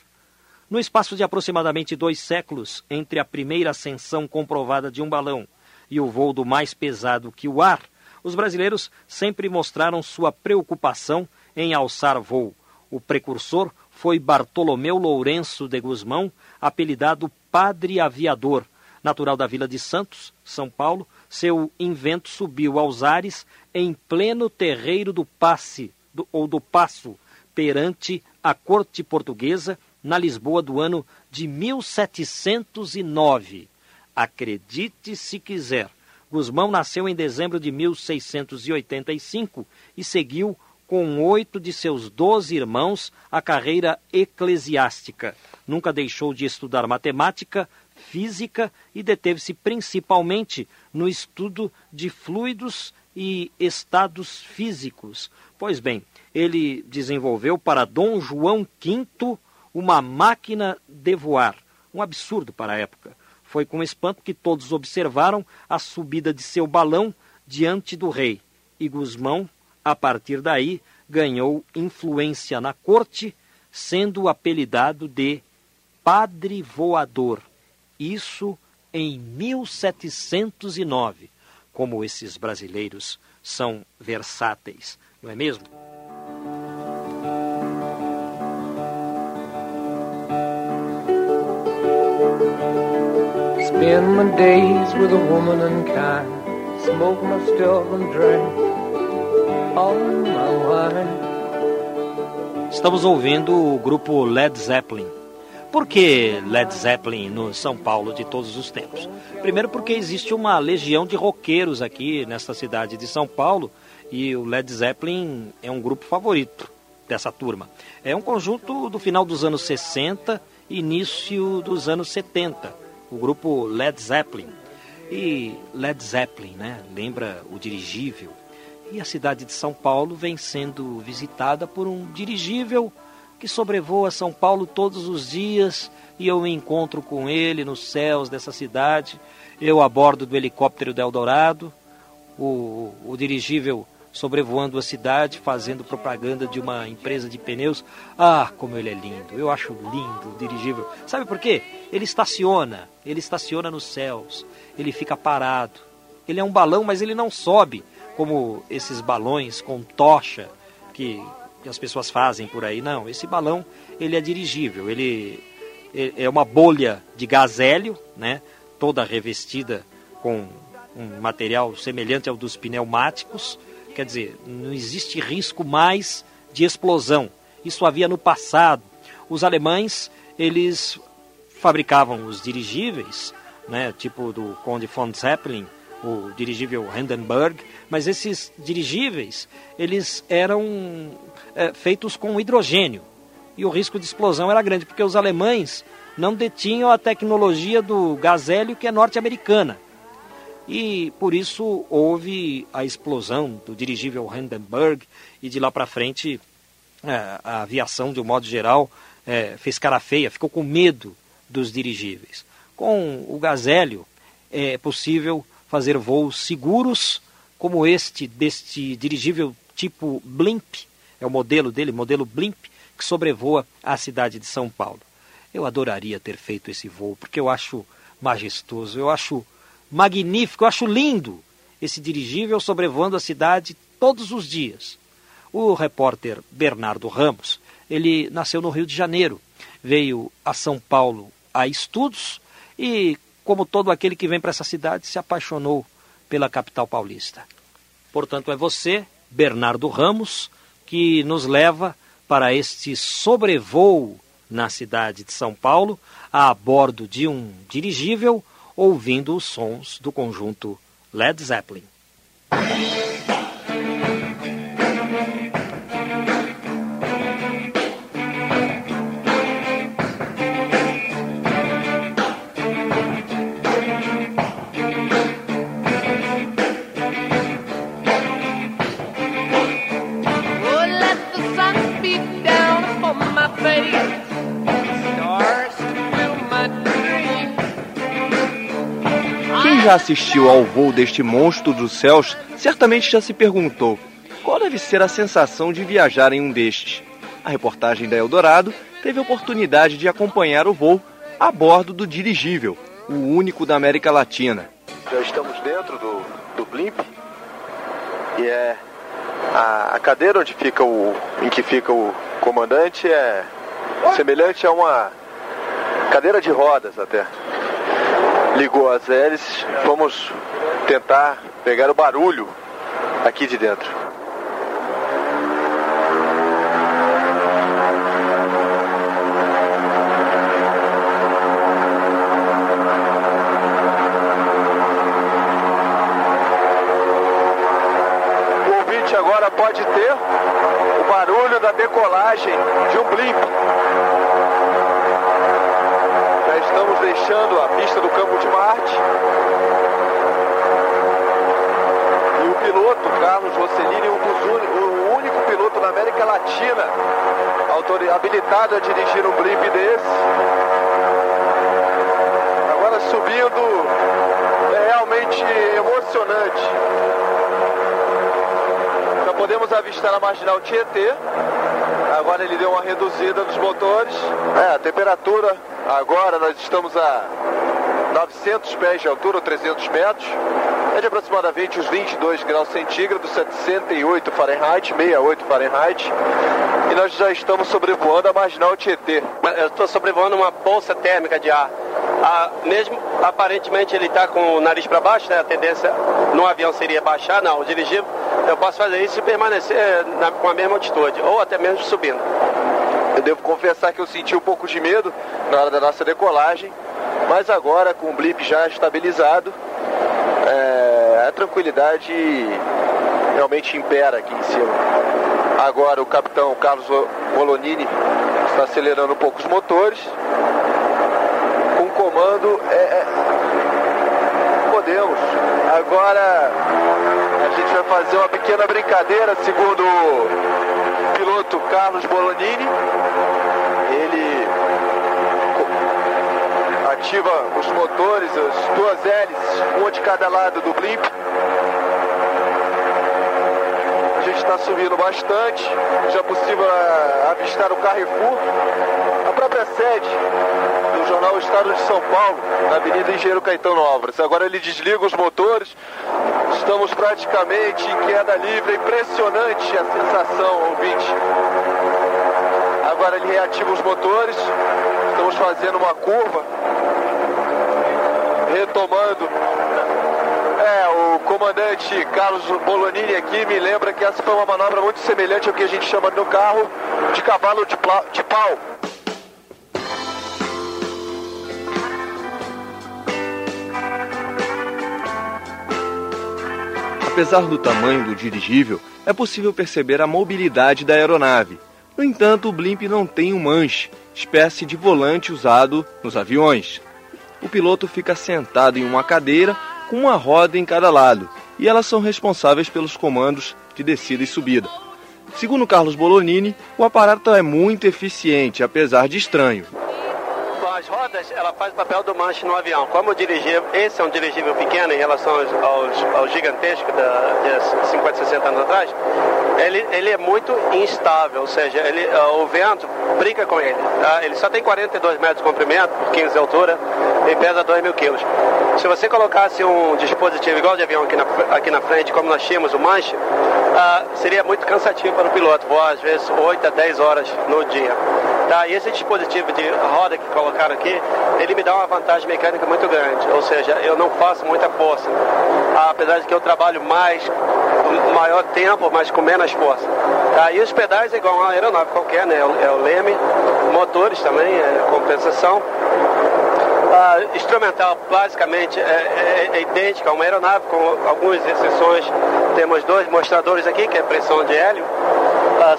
[0.69, 5.47] No espaço de aproximadamente dois séculos, entre a primeira ascensão comprovada de um balão
[5.89, 7.81] e o voo do mais pesado que o ar,
[8.25, 12.55] os brasileiros sempre mostraram sua preocupação em alçar voo.
[12.89, 18.65] O precursor foi Bartolomeu Lourenço de Guzmão, apelidado Padre Aviador.
[19.03, 25.13] Natural da Vila de Santos, São Paulo, seu invento subiu aos ares em pleno terreiro
[25.13, 27.15] do passe, do, ou do passo,
[27.53, 33.69] perante a corte portuguesa na Lisboa do ano de 1709.
[34.15, 35.91] Acredite se quiser,
[36.31, 39.65] Guzmão nasceu em dezembro de 1685
[39.95, 40.57] e seguiu
[40.87, 45.35] com oito de seus doze irmãos a carreira eclesiástica.
[45.67, 54.41] Nunca deixou de estudar matemática, física e deteve-se principalmente no estudo de fluidos e estados
[54.41, 55.31] físicos.
[55.57, 56.03] Pois bem,
[56.33, 59.37] ele desenvolveu para Dom João V
[59.73, 61.55] uma máquina de voar,
[61.93, 63.15] um absurdo para a época.
[63.55, 67.15] Foi com espanto que todos observaram a subida de seu balão
[67.47, 68.41] diante do rei.
[68.77, 69.49] E Guzmão,
[69.81, 73.33] a partir daí, ganhou influência na corte,
[73.71, 75.41] sendo apelidado de
[76.03, 77.41] Padre Voador.
[77.97, 78.59] Isso
[78.93, 81.29] em 1709.
[81.71, 85.63] Como esses brasileiros são versáteis, não é mesmo?
[93.75, 96.29] Spend my days with a woman unkind.
[96.85, 98.43] Smoke my stuff and drink
[99.75, 101.09] all my wine.
[102.71, 105.05] Estamos ouvindo o grupo Led Zeppelin.
[105.73, 109.09] Por que Led Zeppelin no São Paulo de todos os tempos?
[109.41, 113.69] Primeiro porque existe uma legião de roqueiros aqui nesta cidade de São Paulo
[114.09, 116.71] e o Led Zeppelin é um grupo favorito
[117.09, 117.69] dessa turma.
[118.05, 123.65] É um conjunto do final dos anos 60 e início dos anos 70, o grupo
[123.65, 124.49] Led Zeppelin.
[125.11, 128.31] E Led Zeppelin, né, lembra o dirigível.
[128.91, 132.91] E a cidade de São Paulo vem sendo visitada por um dirigível
[133.39, 138.29] que sobrevoa São Paulo todos os dias e eu me encontro com ele nos céus
[138.29, 139.19] dessa cidade.
[139.59, 141.73] Eu a bordo do helicóptero do Eldorado,
[142.37, 143.85] o, o dirigível
[144.15, 147.83] sobrevoando a cidade, fazendo propaganda de uma empresa de pneus.
[148.17, 149.33] Ah, como ele é lindo!
[149.33, 150.89] Eu acho lindo o dirigível.
[151.05, 151.61] Sabe por quê?
[151.91, 154.45] Ele estaciona, ele estaciona nos céus,
[154.79, 155.81] ele fica parado.
[156.25, 157.83] Ele é um balão, mas ele não sobe
[158.15, 160.49] como esses balões com tocha
[160.93, 161.21] que,
[161.67, 162.79] as pessoas fazem por aí.
[162.79, 163.65] Não, esse balão
[163.99, 165.43] ele é dirigível, ele
[166.15, 168.41] é uma bolha de gás hélio, né,
[168.79, 169.85] toda revestida
[170.21, 170.47] com
[170.95, 173.59] um material semelhante ao dos pneumáticos.
[173.95, 177.29] Quer dizer, não existe risco mais de explosão.
[177.63, 178.83] Isso havia no passado.
[179.29, 180.99] Os alemães, eles
[181.61, 183.33] fabricavam os dirigíveis,
[183.69, 185.65] né, tipo do Conde von Zeppelin,
[186.03, 187.55] o dirigível Hindenburg,
[187.89, 189.47] mas esses dirigíveis,
[189.79, 191.11] eles eram
[191.55, 193.01] é, feitos com hidrogênio.
[193.57, 195.85] E o risco de explosão era grande, porque os alemães
[196.17, 199.79] não detinham a tecnologia do gás hélio, que é norte-americana.
[200.67, 205.05] E por isso houve a explosão do dirigível Hindenburg
[205.41, 206.39] e de lá para frente
[207.03, 208.89] é, a aviação, de um modo geral,
[209.27, 211.15] é, fez cara feia, ficou com medo
[211.47, 212.43] dos dirigíveis.
[212.75, 214.05] Com o gás hélio
[214.51, 217.21] é possível fazer voos seguros,
[217.57, 220.63] como este deste dirigível tipo Blimp,
[221.19, 222.55] é o modelo dele, modelo Blimp,
[222.97, 225.01] que sobrevoa a cidade de São Paulo.
[225.53, 227.85] Eu adoraria ter feito esse voo, porque eu acho
[228.21, 229.45] majestoso, eu acho
[229.91, 231.43] magnífico, eu acho lindo
[231.81, 234.97] esse dirigível sobrevoando a cidade todos os dias.
[235.51, 237.59] O repórter Bernardo Ramos,
[237.89, 239.39] ele nasceu no Rio de Janeiro,
[239.83, 242.41] veio a São Paulo a estudos
[242.77, 245.85] e como todo aquele que vem para essa cidade, se apaixonou
[246.27, 247.43] pela capital paulista.
[248.11, 250.49] Portanto, é você, Bernardo Ramos,
[250.85, 251.95] que nos leva
[252.27, 254.19] para este sobrevoo
[254.49, 255.99] na cidade de São Paulo,
[256.33, 258.43] a bordo de um dirigível,
[258.75, 260.77] ouvindo os sons do conjunto
[261.13, 261.83] Led Zeppelin.
[289.85, 293.99] Já assistiu ao voo deste monstro dos céus, certamente já se perguntou
[294.43, 297.03] qual deve ser a sensação de viajar em um destes.
[297.43, 298.73] A reportagem da Eldorado
[299.03, 300.99] teve a oportunidade de acompanhar o voo
[301.39, 302.75] a bordo do dirigível,
[303.07, 304.71] o único da América Latina.
[305.11, 306.25] Já estamos dentro do,
[306.57, 306.99] do Blimp,
[308.39, 308.75] e é
[309.53, 312.11] a, a cadeira onde fica o, em que fica o
[312.41, 313.43] comandante é
[314.15, 315.11] semelhante a uma
[316.09, 317.23] cadeira de rodas até
[318.55, 319.65] ligou as hélices.
[319.85, 320.31] Vamos
[320.87, 322.47] tentar pegar o barulho
[323.25, 323.89] aqui de dentro.
[338.67, 342.53] O ouvinte agora pode ter o barulho da decolagem
[342.91, 343.35] de um blimp
[347.05, 348.97] deixando a pista do campo de Marte.
[352.43, 354.45] E o piloto, Carlos Rossellini, um dos
[354.81, 356.85] o único piloto da América Latina
[358.15, 360.05] habilitado a dirigir um blimp desse.
[362.71, 363.85] Agora subindo,
[364.73, 365.43] é realmente
[365.75, 366.69] emocionante.
[369.25, 371.13] Já podemos avistar a marginal Tietê.
[372.17, 374.15] Agora ele deu uma reduzida nos motores.
[374.69, 375.55] É, a temperatura
[375.87, 377.25] Agora nós estamos a
[378.11, 380.25] 900 pés de altura, ou 300 metros.
[380.97, 386.11] É de aproximadamente uns 22 graus centígrados, 68 Fahrenheit, 68 Fahrenheit.
[386.91, 389.21] E nós já estamos sobrevoando a marginal Tietê.
[389.57, 391.69] Eu estou sobrevoando uma bolsa térmica de ar.
[392.23, 395.39] Ah, mesmo aparentemente ele está com o nariz para baixo, né?
[395.39, 395.93] a tendência
[396.33, 398.05] no avião seria baixar, não, o dirigível.
[398.47, 402.19] Eu posso fazer isso e permanecer na, com a mesma altitude, ou até mesmo subindo.
[403.15, 405.13] Eu devo confessar que eu senti um pouco de medo
[405.51, 406.71] na hora da nossa decolagem,
[407.29, 409.53] mas agora com o blip já estabilizado,
[410.47, 412.13] é, a tranquilidade
[413.35, 414.73] realmente impera aqui em cima.
[415.65, 416.85] Agora o capitão Carlos
[417.35, 417.87] Volonini
[418.51, 419.99] está acelerando um pouco os motores.
[421.77, 423.05] Com comando é, é,
[424.71, 425.17] podemos.
[425.75, 426.51] Agora
[427.45, 432.67] a gente vai fazer uma pequena brincadeira, segundo o piloto Carlos Bolonini.
[436.95, 437.29] Ativa
[437.59, 441.03] os motores, as duas hélices, uma de cada lado do blimp.
[444.17, 445.63] A gente está subindo bastante,
[446.11, 448.37] já é possível eh, avistar o Carrefour,
[449.29, 450.07] a própria sede
[450.97, 452.37] do jornal Estado de São Paulo,
[452.69, 454.19] na Avenida Engenheiro Caetano Álvares.
[454.19, 455.75] Agora ele desliga os motores,
[456.57, 461.13] estamos praticamente em queda livre, é impressionante a sensação, ouvinte.
[462.89, 464.35] Agora ele reativa os motores,
[465.11, 466.43] estamos fazendo uma curva,
[468.51, 469.27] retomando.
[470.59, 475.47] É, o comandante Carlos Bolonini aqui me lembra que essa foi uma manobra muito semelhante
[475.47, 476.69] ao que a gente chama no carro
[477.13, 477.77] de cavalo de,
[478.13, 478.57] de pau.
[487.07, 491.57] Apesar do tamanho do dirigível, é possível perceber a mobilidade da aeronave.
[491.95, 496.81] No entanto, o blimp não tem um manche, espécie de volante usado nos aviões.
[497.45, 499.55] O piloto fica sentado em uma cadeira
[499.87, 501.29] com uma roda em cada lado,
[501.59, 504.67] e elas são responsáveis pelos comandos de descida e subida.
[505.35, 509.63] Segundo Carlos Bolonini, o aparato é muito eficiente, apesar de estranho
[510.85, 512.85] as rodas, ela faz o papel do manche no avião.
[512.87, 517.79] Como o dirigível, esse é um dirigível pequeno em relação aos, aos, ao gigantesco da,
[517.81, 518.89] de 50, 60 anos atrás,
[519.65, 523.77] ele, ele é muito instável, ou seja, ele, uh, o vento brinca com ele.
[524.01, 524.23] Tá?
[524.23, 526.77] Ele só tem 42 metros de comprimento, por 15 de altura,
[527.31, 528.21] e pesa 2 mil quilos.
[528.77, 532.43] Se você colocasse um dispositivo igual de avião aqui na, aqui na frente, como nós
[532.43, 536.69] tínhamos o manche, uh, seria muito cansativo para o piloto voar às vezes 8 a
[536.69, 537.95] 10 horas no dia.
[538.49, 538.67] Tá?
[538.67, 541.01] E esse dispositivo de roda que colocaram aqui,
[541.39, 543.27] ele me dá uma vantagem mecânica muito grande.
[543.33, 545.09] Ou seja, eu não faço muita força.
[545.89, 547.23] Apesar de que eu trabalho mais,
[548.13, 549.85] maior tempo, mas com menos força.
[550.35, 550.51] Tá?
[550.51, 552.39] E os pedais é igual a uma aeronave qualquer, né?
[552.39, 553.15] É o leme,
[553.71, 555.61] motores também, é compensação.
[557.33, 560.77] Instrumental basicamente é, é, é idêntica a uma aeronave, com
[561.07, 562.05] algumas exceções.
[562.55, 564.83] Temos dois mostradores aqui, que é pressão de hélio.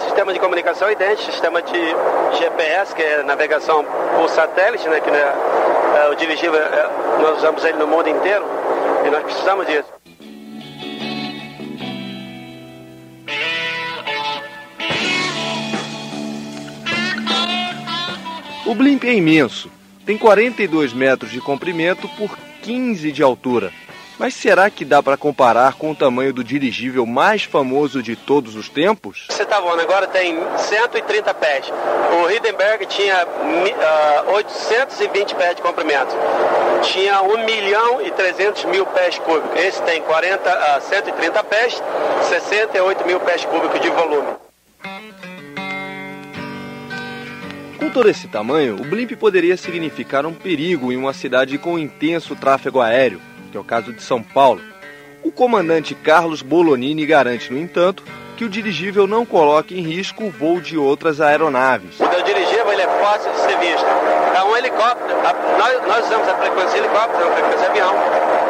[0.00, 1.78] Sistema de comunicação idêntico, sistema de
[2.38, 3.84] GPS, que é navegação
[4.16, 8.44] por satélite, né, que né, uh, o dirigível, uh, nós usamos ele no mundo inteiro
[9.06, 9.88] e nós precisamos disso.
[18.66, 19.70] O blimp é imenso,
[20.04, 23.72] tem 42 metros de comprimento por 15 de altura
[24.18, 28.56] mas será que dá para comparar com o tamanho do dirigível mais famoso de todos
[28.56, 29.26] os tempos?
[29.28, 31.70] Você está voando agora tem 130 pés.
[31.70, 36.14] O Hindenburg tinha uh, 820 pés de comprimento.
[36.82, 39.60] Tinha 1 milhão e 300 mil pés cúbicos.
[39.60, 41.82] Esse tem 40, uh, 130 pés,
[42.28, 44.28] 68 mil pés cúbicos de volume.
[47.78, 52.34] Com todo esse tamanho, o blimp poderia significar um perigo em uma cidade com intenso
[52.34, 53.20] tráfego aéreo
[53.56, 54.60] que é o caso de São Paulo.
[55.22, 58.04] O comandante Carlos Bolonini garante, no entanto,
[58.36, 61.98] que o dirigível não coloca em risco o voo de outras aeronaves.
[61.98, 63.86] O dirigível ele é fácil de ser visto.
[64.36, 65.16] É um helicóptero,
[65.58, 67.94] nós, nós usamos a frequência helicóptero, a frequência avião.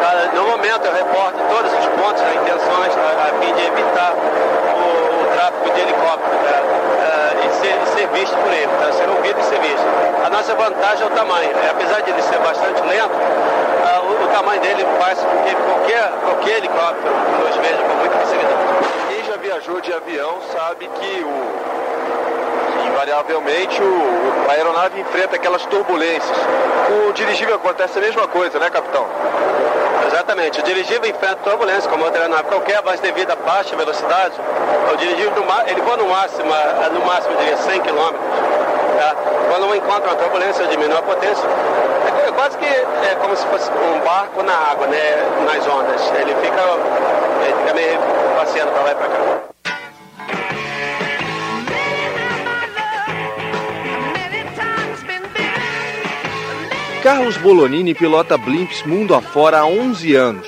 [0.01, 5.23] Tá, no momento eu reporto todos os pontos, as intenções, a, fim de evitar o,
[5.23, 6.63] o tráfego de helicóptero tá?
[6.63, 8.93] uh, e, ser, ser, visto por ele, tá?
[8.93, 9.96] ser ouvido e ser visto.
[10.67, 11.51] Vantagem é o tamanho.
[11.65, 15.55] É, apesar de ele ser bastante lento, uh, o, o, tamanho dele faz com que
[15.55, 18.55] qualquer, qualquer helicóptero nos veja com muita facilidade.
[19.09, 21.77] Quem já viajou de avião sabe que o
[22.89, 26.37] invariavelmente o, a aeronave enfrenta aquelas turbulências.
[26.89, 29.07] Com o dirigível acontece a mesma coisa, né, capitão?
[30.09, 30.59] Exatamente.
[30.59, 34.35] O dirigível enfrenta turbulência, como outra aeronave qualquer, mas devido à baixa velocidade,
[34.93, 35.33] o dirigível
[35.69, 36.51] ele voa no máximo,
[36.93, 38.15] no máximo diria 100 km.
[38.99, 39.36] Tá?
[39.59, 41.49] Quando encontra uma turbulência, diminui a potência.
[42.27, 44.99] É quase que é como se fosse um barco na água, né?
[45.47, 46.13] nas ondas.
[46.13, 46.61] Ele fica,
[47.43, 47.99] ele fica meio
[48.37, 49.17] passeando para lá e para cá.
[57.03, 60.47] Carlos Bolonini pilota blimps mundo afora há 11 anos.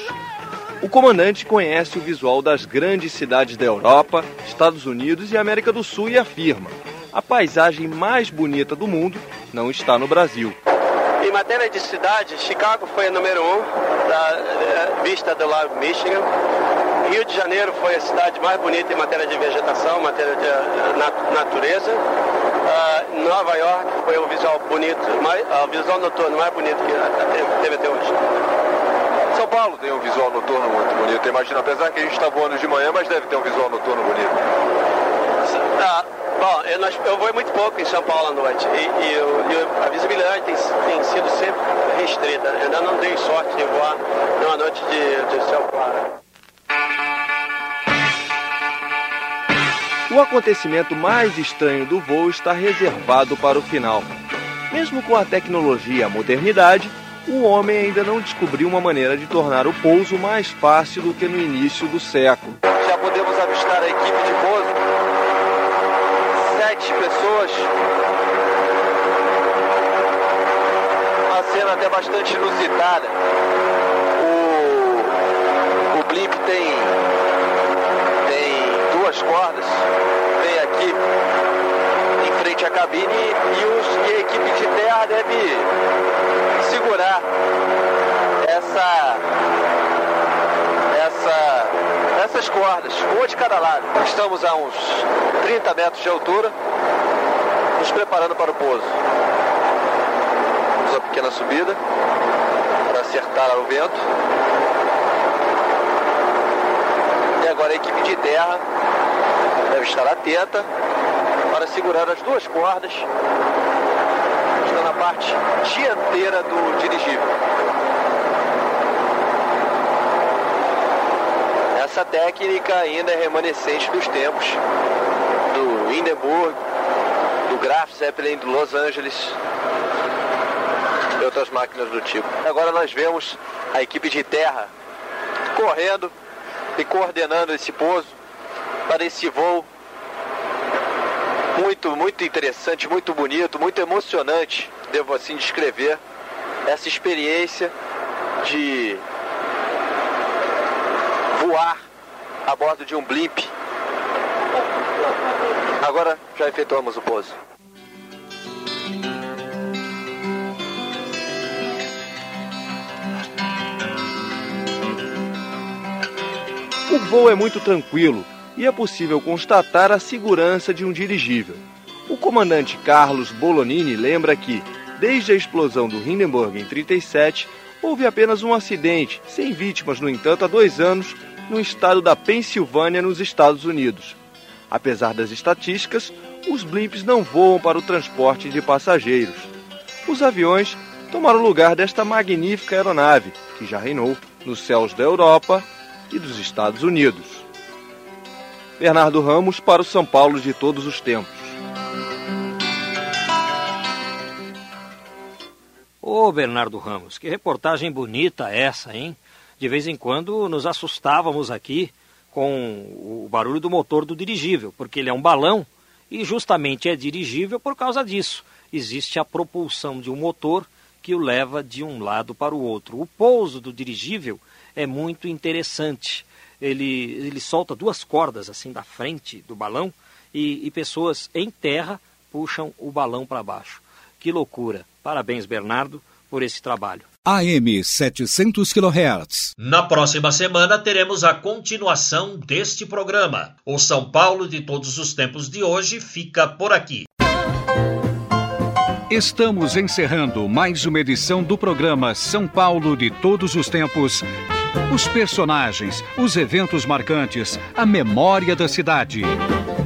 [0.83, 5.83] O comandante conhece o visual das grandes cidades da Europa, Estados Unidos e América do
[5.83, 6.69] Sul e afirma:
[7.13, 9.19] a paisagem mais bonita do mundo
[9.53, 10.55] não está no Brasil.
[11.23, 13.59] Em matéria de cidade, Chicago foi a número um,
[14.09, 16.23] da eh, vista do Lago Michigan.
[17.11, 21.35] Rio de Janeiro foi a cidade mais bonita em matéria de vegetação, matéria de eh,
[21.35, 21.91] natureza.
[21.91, 27.63] Uh, Nova York foi o visual bonito, mais, uh, o visual noturno mais bonito que
[27.63, 28.13] teve até hoje.
[29.37, 31.29] São Paulo tem um visual noturno muito bonito.
[31.29, 34.03] Imagina, apesar que a gente está voando de manhã, mas deve ter um visual noturno
[34.03, 34.88] bonito.
[35.57, 36.05] Ah,
[36.39, 39.45] bom, eu, nós, eu vou muito pouco em São Paulo à noite e, e, eu,
[39.51, 41.61] e a visibilidade tem, tem, sido sempre
[42.01, 42.49] restrita.
[42.49, 43.97] Eu ainda não dei sorte de voar
[44.43, 46.19] numa noite de, de céu claro.
[50.11, 54.03] O acontecimento mais estranho do voo está reservado para o final.
[54.73, 56.91] Mesmo com a tecnologia e a modernidade,
[57.27, 61.29] o homem ainda não descobriu uma maneira de tornar o pouso mais fácil do que
[61.29, 62.57] no início do século.
[62.87, 64.68] Já podemos avistar a equipe de pouso.
[67.09, 67.51] Pessoas.
[71.27, 73.09] Uma cena até bastante inusitada.
[74.23, 76.75] O, o blimp tem
[79.09, 79.65] duas cordas,
[80.43, 80.95] vem aqui
[82.29, 85.57] em frente à cabine e, os, e a equipe de terra deve
[86.71, 87.23] segurar
[88.47, 89.17] essa,
[91.09, 93.83] essa, essas cordas, uma de cada lado.
[94.05, 94.75] Estamos a uns
[95.43, 96.53] 30 metros de altura,
[97.79, 98.85] nos preparando para o pouso.
[100.91, 101.75] Uma pequena subida
[102.89, 103.97] para acertar o vento.
[107.45, 108.59] E agora a equipe de terra
[109.73, 110.65] deve estar atenta
[111.53, 112.93] para segurar as duas cordas
[114.67, 115.35] estão na parte
[115.75, 117.48] dianteira do dirigível.
[121.99, 124.45] Essa técnica ainda é remanescente dos tempos
[125.53, 126.55] do Hindenburg,
[127.51, 129.15] do Graf Zeppelin do Los Angeles
[131.21, 132.25] e outras máquinas do tipo.
[132.49, 133.37] Agora nós vemos
[133.75, 134.69] a equipe de terra
[135.57, 136.09] correndo
[136.79, 138.07] e coordenando esse pouso
[138.87, 139.65] para esse voo
[141.61, 145.99] muito, muito interessante, muito bonito, muito emocionante, devo assim descrever
[146.65, 147.73] essa experiência
[148.45, 148.97] de
[151.41, 151.89] voar
[152.49, 153.41] a bordo de um blimp.
[155.87, 157.35] Agora já efetuamos o pouso.
[166.91, 168.25] O voo é muito tranquilo
[168.57, 171.55] e é possível constatar a segurança de um dirigível.
[172.09, 174.63] O comandante Carlos Bolonini lembra que,
[174.99, 177.47] desde a explosão do Hindenburg em 37,
[177.83, 181.15] houve apenas um acidente, sem vítimas, no entanto, há dois anos,
[181.49, 184.17] no estado da Pensilvânia, nos Estados Unidos.
[184.71, 186.13] Apesar das estatísticas,
[186.49, 189.37] os blimps não voam para o transporte de passageiros.
[190.07, 190.77] Os aviões
[191.11, 195.63] tomaram lugar desta magnífica aeronave, que já reinou nos céus da Europa
[196.13, 197.25] e dos Estados Unidos.
[198.79, 201.39] Bernardo Ramos para o São Paulo de todos os tempos.
[206.01, 209.17] Ô Bernardo Ramos, que reportagem bonita essa, hein?
[209.59, 211.91] De vez em quando nos assustávamos aqui
[212.31, 215.67] com o barulho do motor do dirigível, porque ele é um balão
[216.11, 218.45] e justamente é dirigível por causa disso.
[218.73, 220.67] Existe a propulsão de um motor
[221.03, 223.01] que o leva de um lado para o outro.
[223.01, 224.39] O pouso do dirigível
[224.77, 226.25] é muito interessante
[226.61, 229.93] ele, ele solta duas cordas assim da frente do balão
[230.35, 232.01] e, e pessoas em terra
[232.31, 233.81] puxam o balão para baixo.
[234.21, 234.85] Que loucura!
[235.03, 237.03] Parabéns, Bernardo, por esse trabalho.
[237.31, 239.53] AM 700 kHz.
[239.59, 243.55] Na próxima semana teremos a continuação deste programa.
[243.67, 247.05] O São Paulo de todos os tempos de hoje fica por aqui.
[249.11, 254.23] Estamos encerrando mais uma edição do programa São Paulo de todos os tempos
[254.95, 259.23] os personagens, os eventos marcantes, a memória da cidade.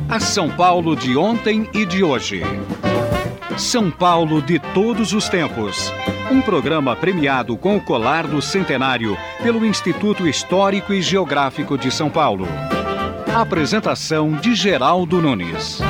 [0.09, 2.43] A São Paulo de ontem e de hoje.
[3.57, 5.93] São Paulo de todos os tempos.
[6.33, 12.09] Um programa premiado com o colar do centenário pelo Instituto Histórico e Geográfico de São
[12.09, 12.49] Paulo.
[13.35, 15.83] Apresentação de Geraldo Nunes.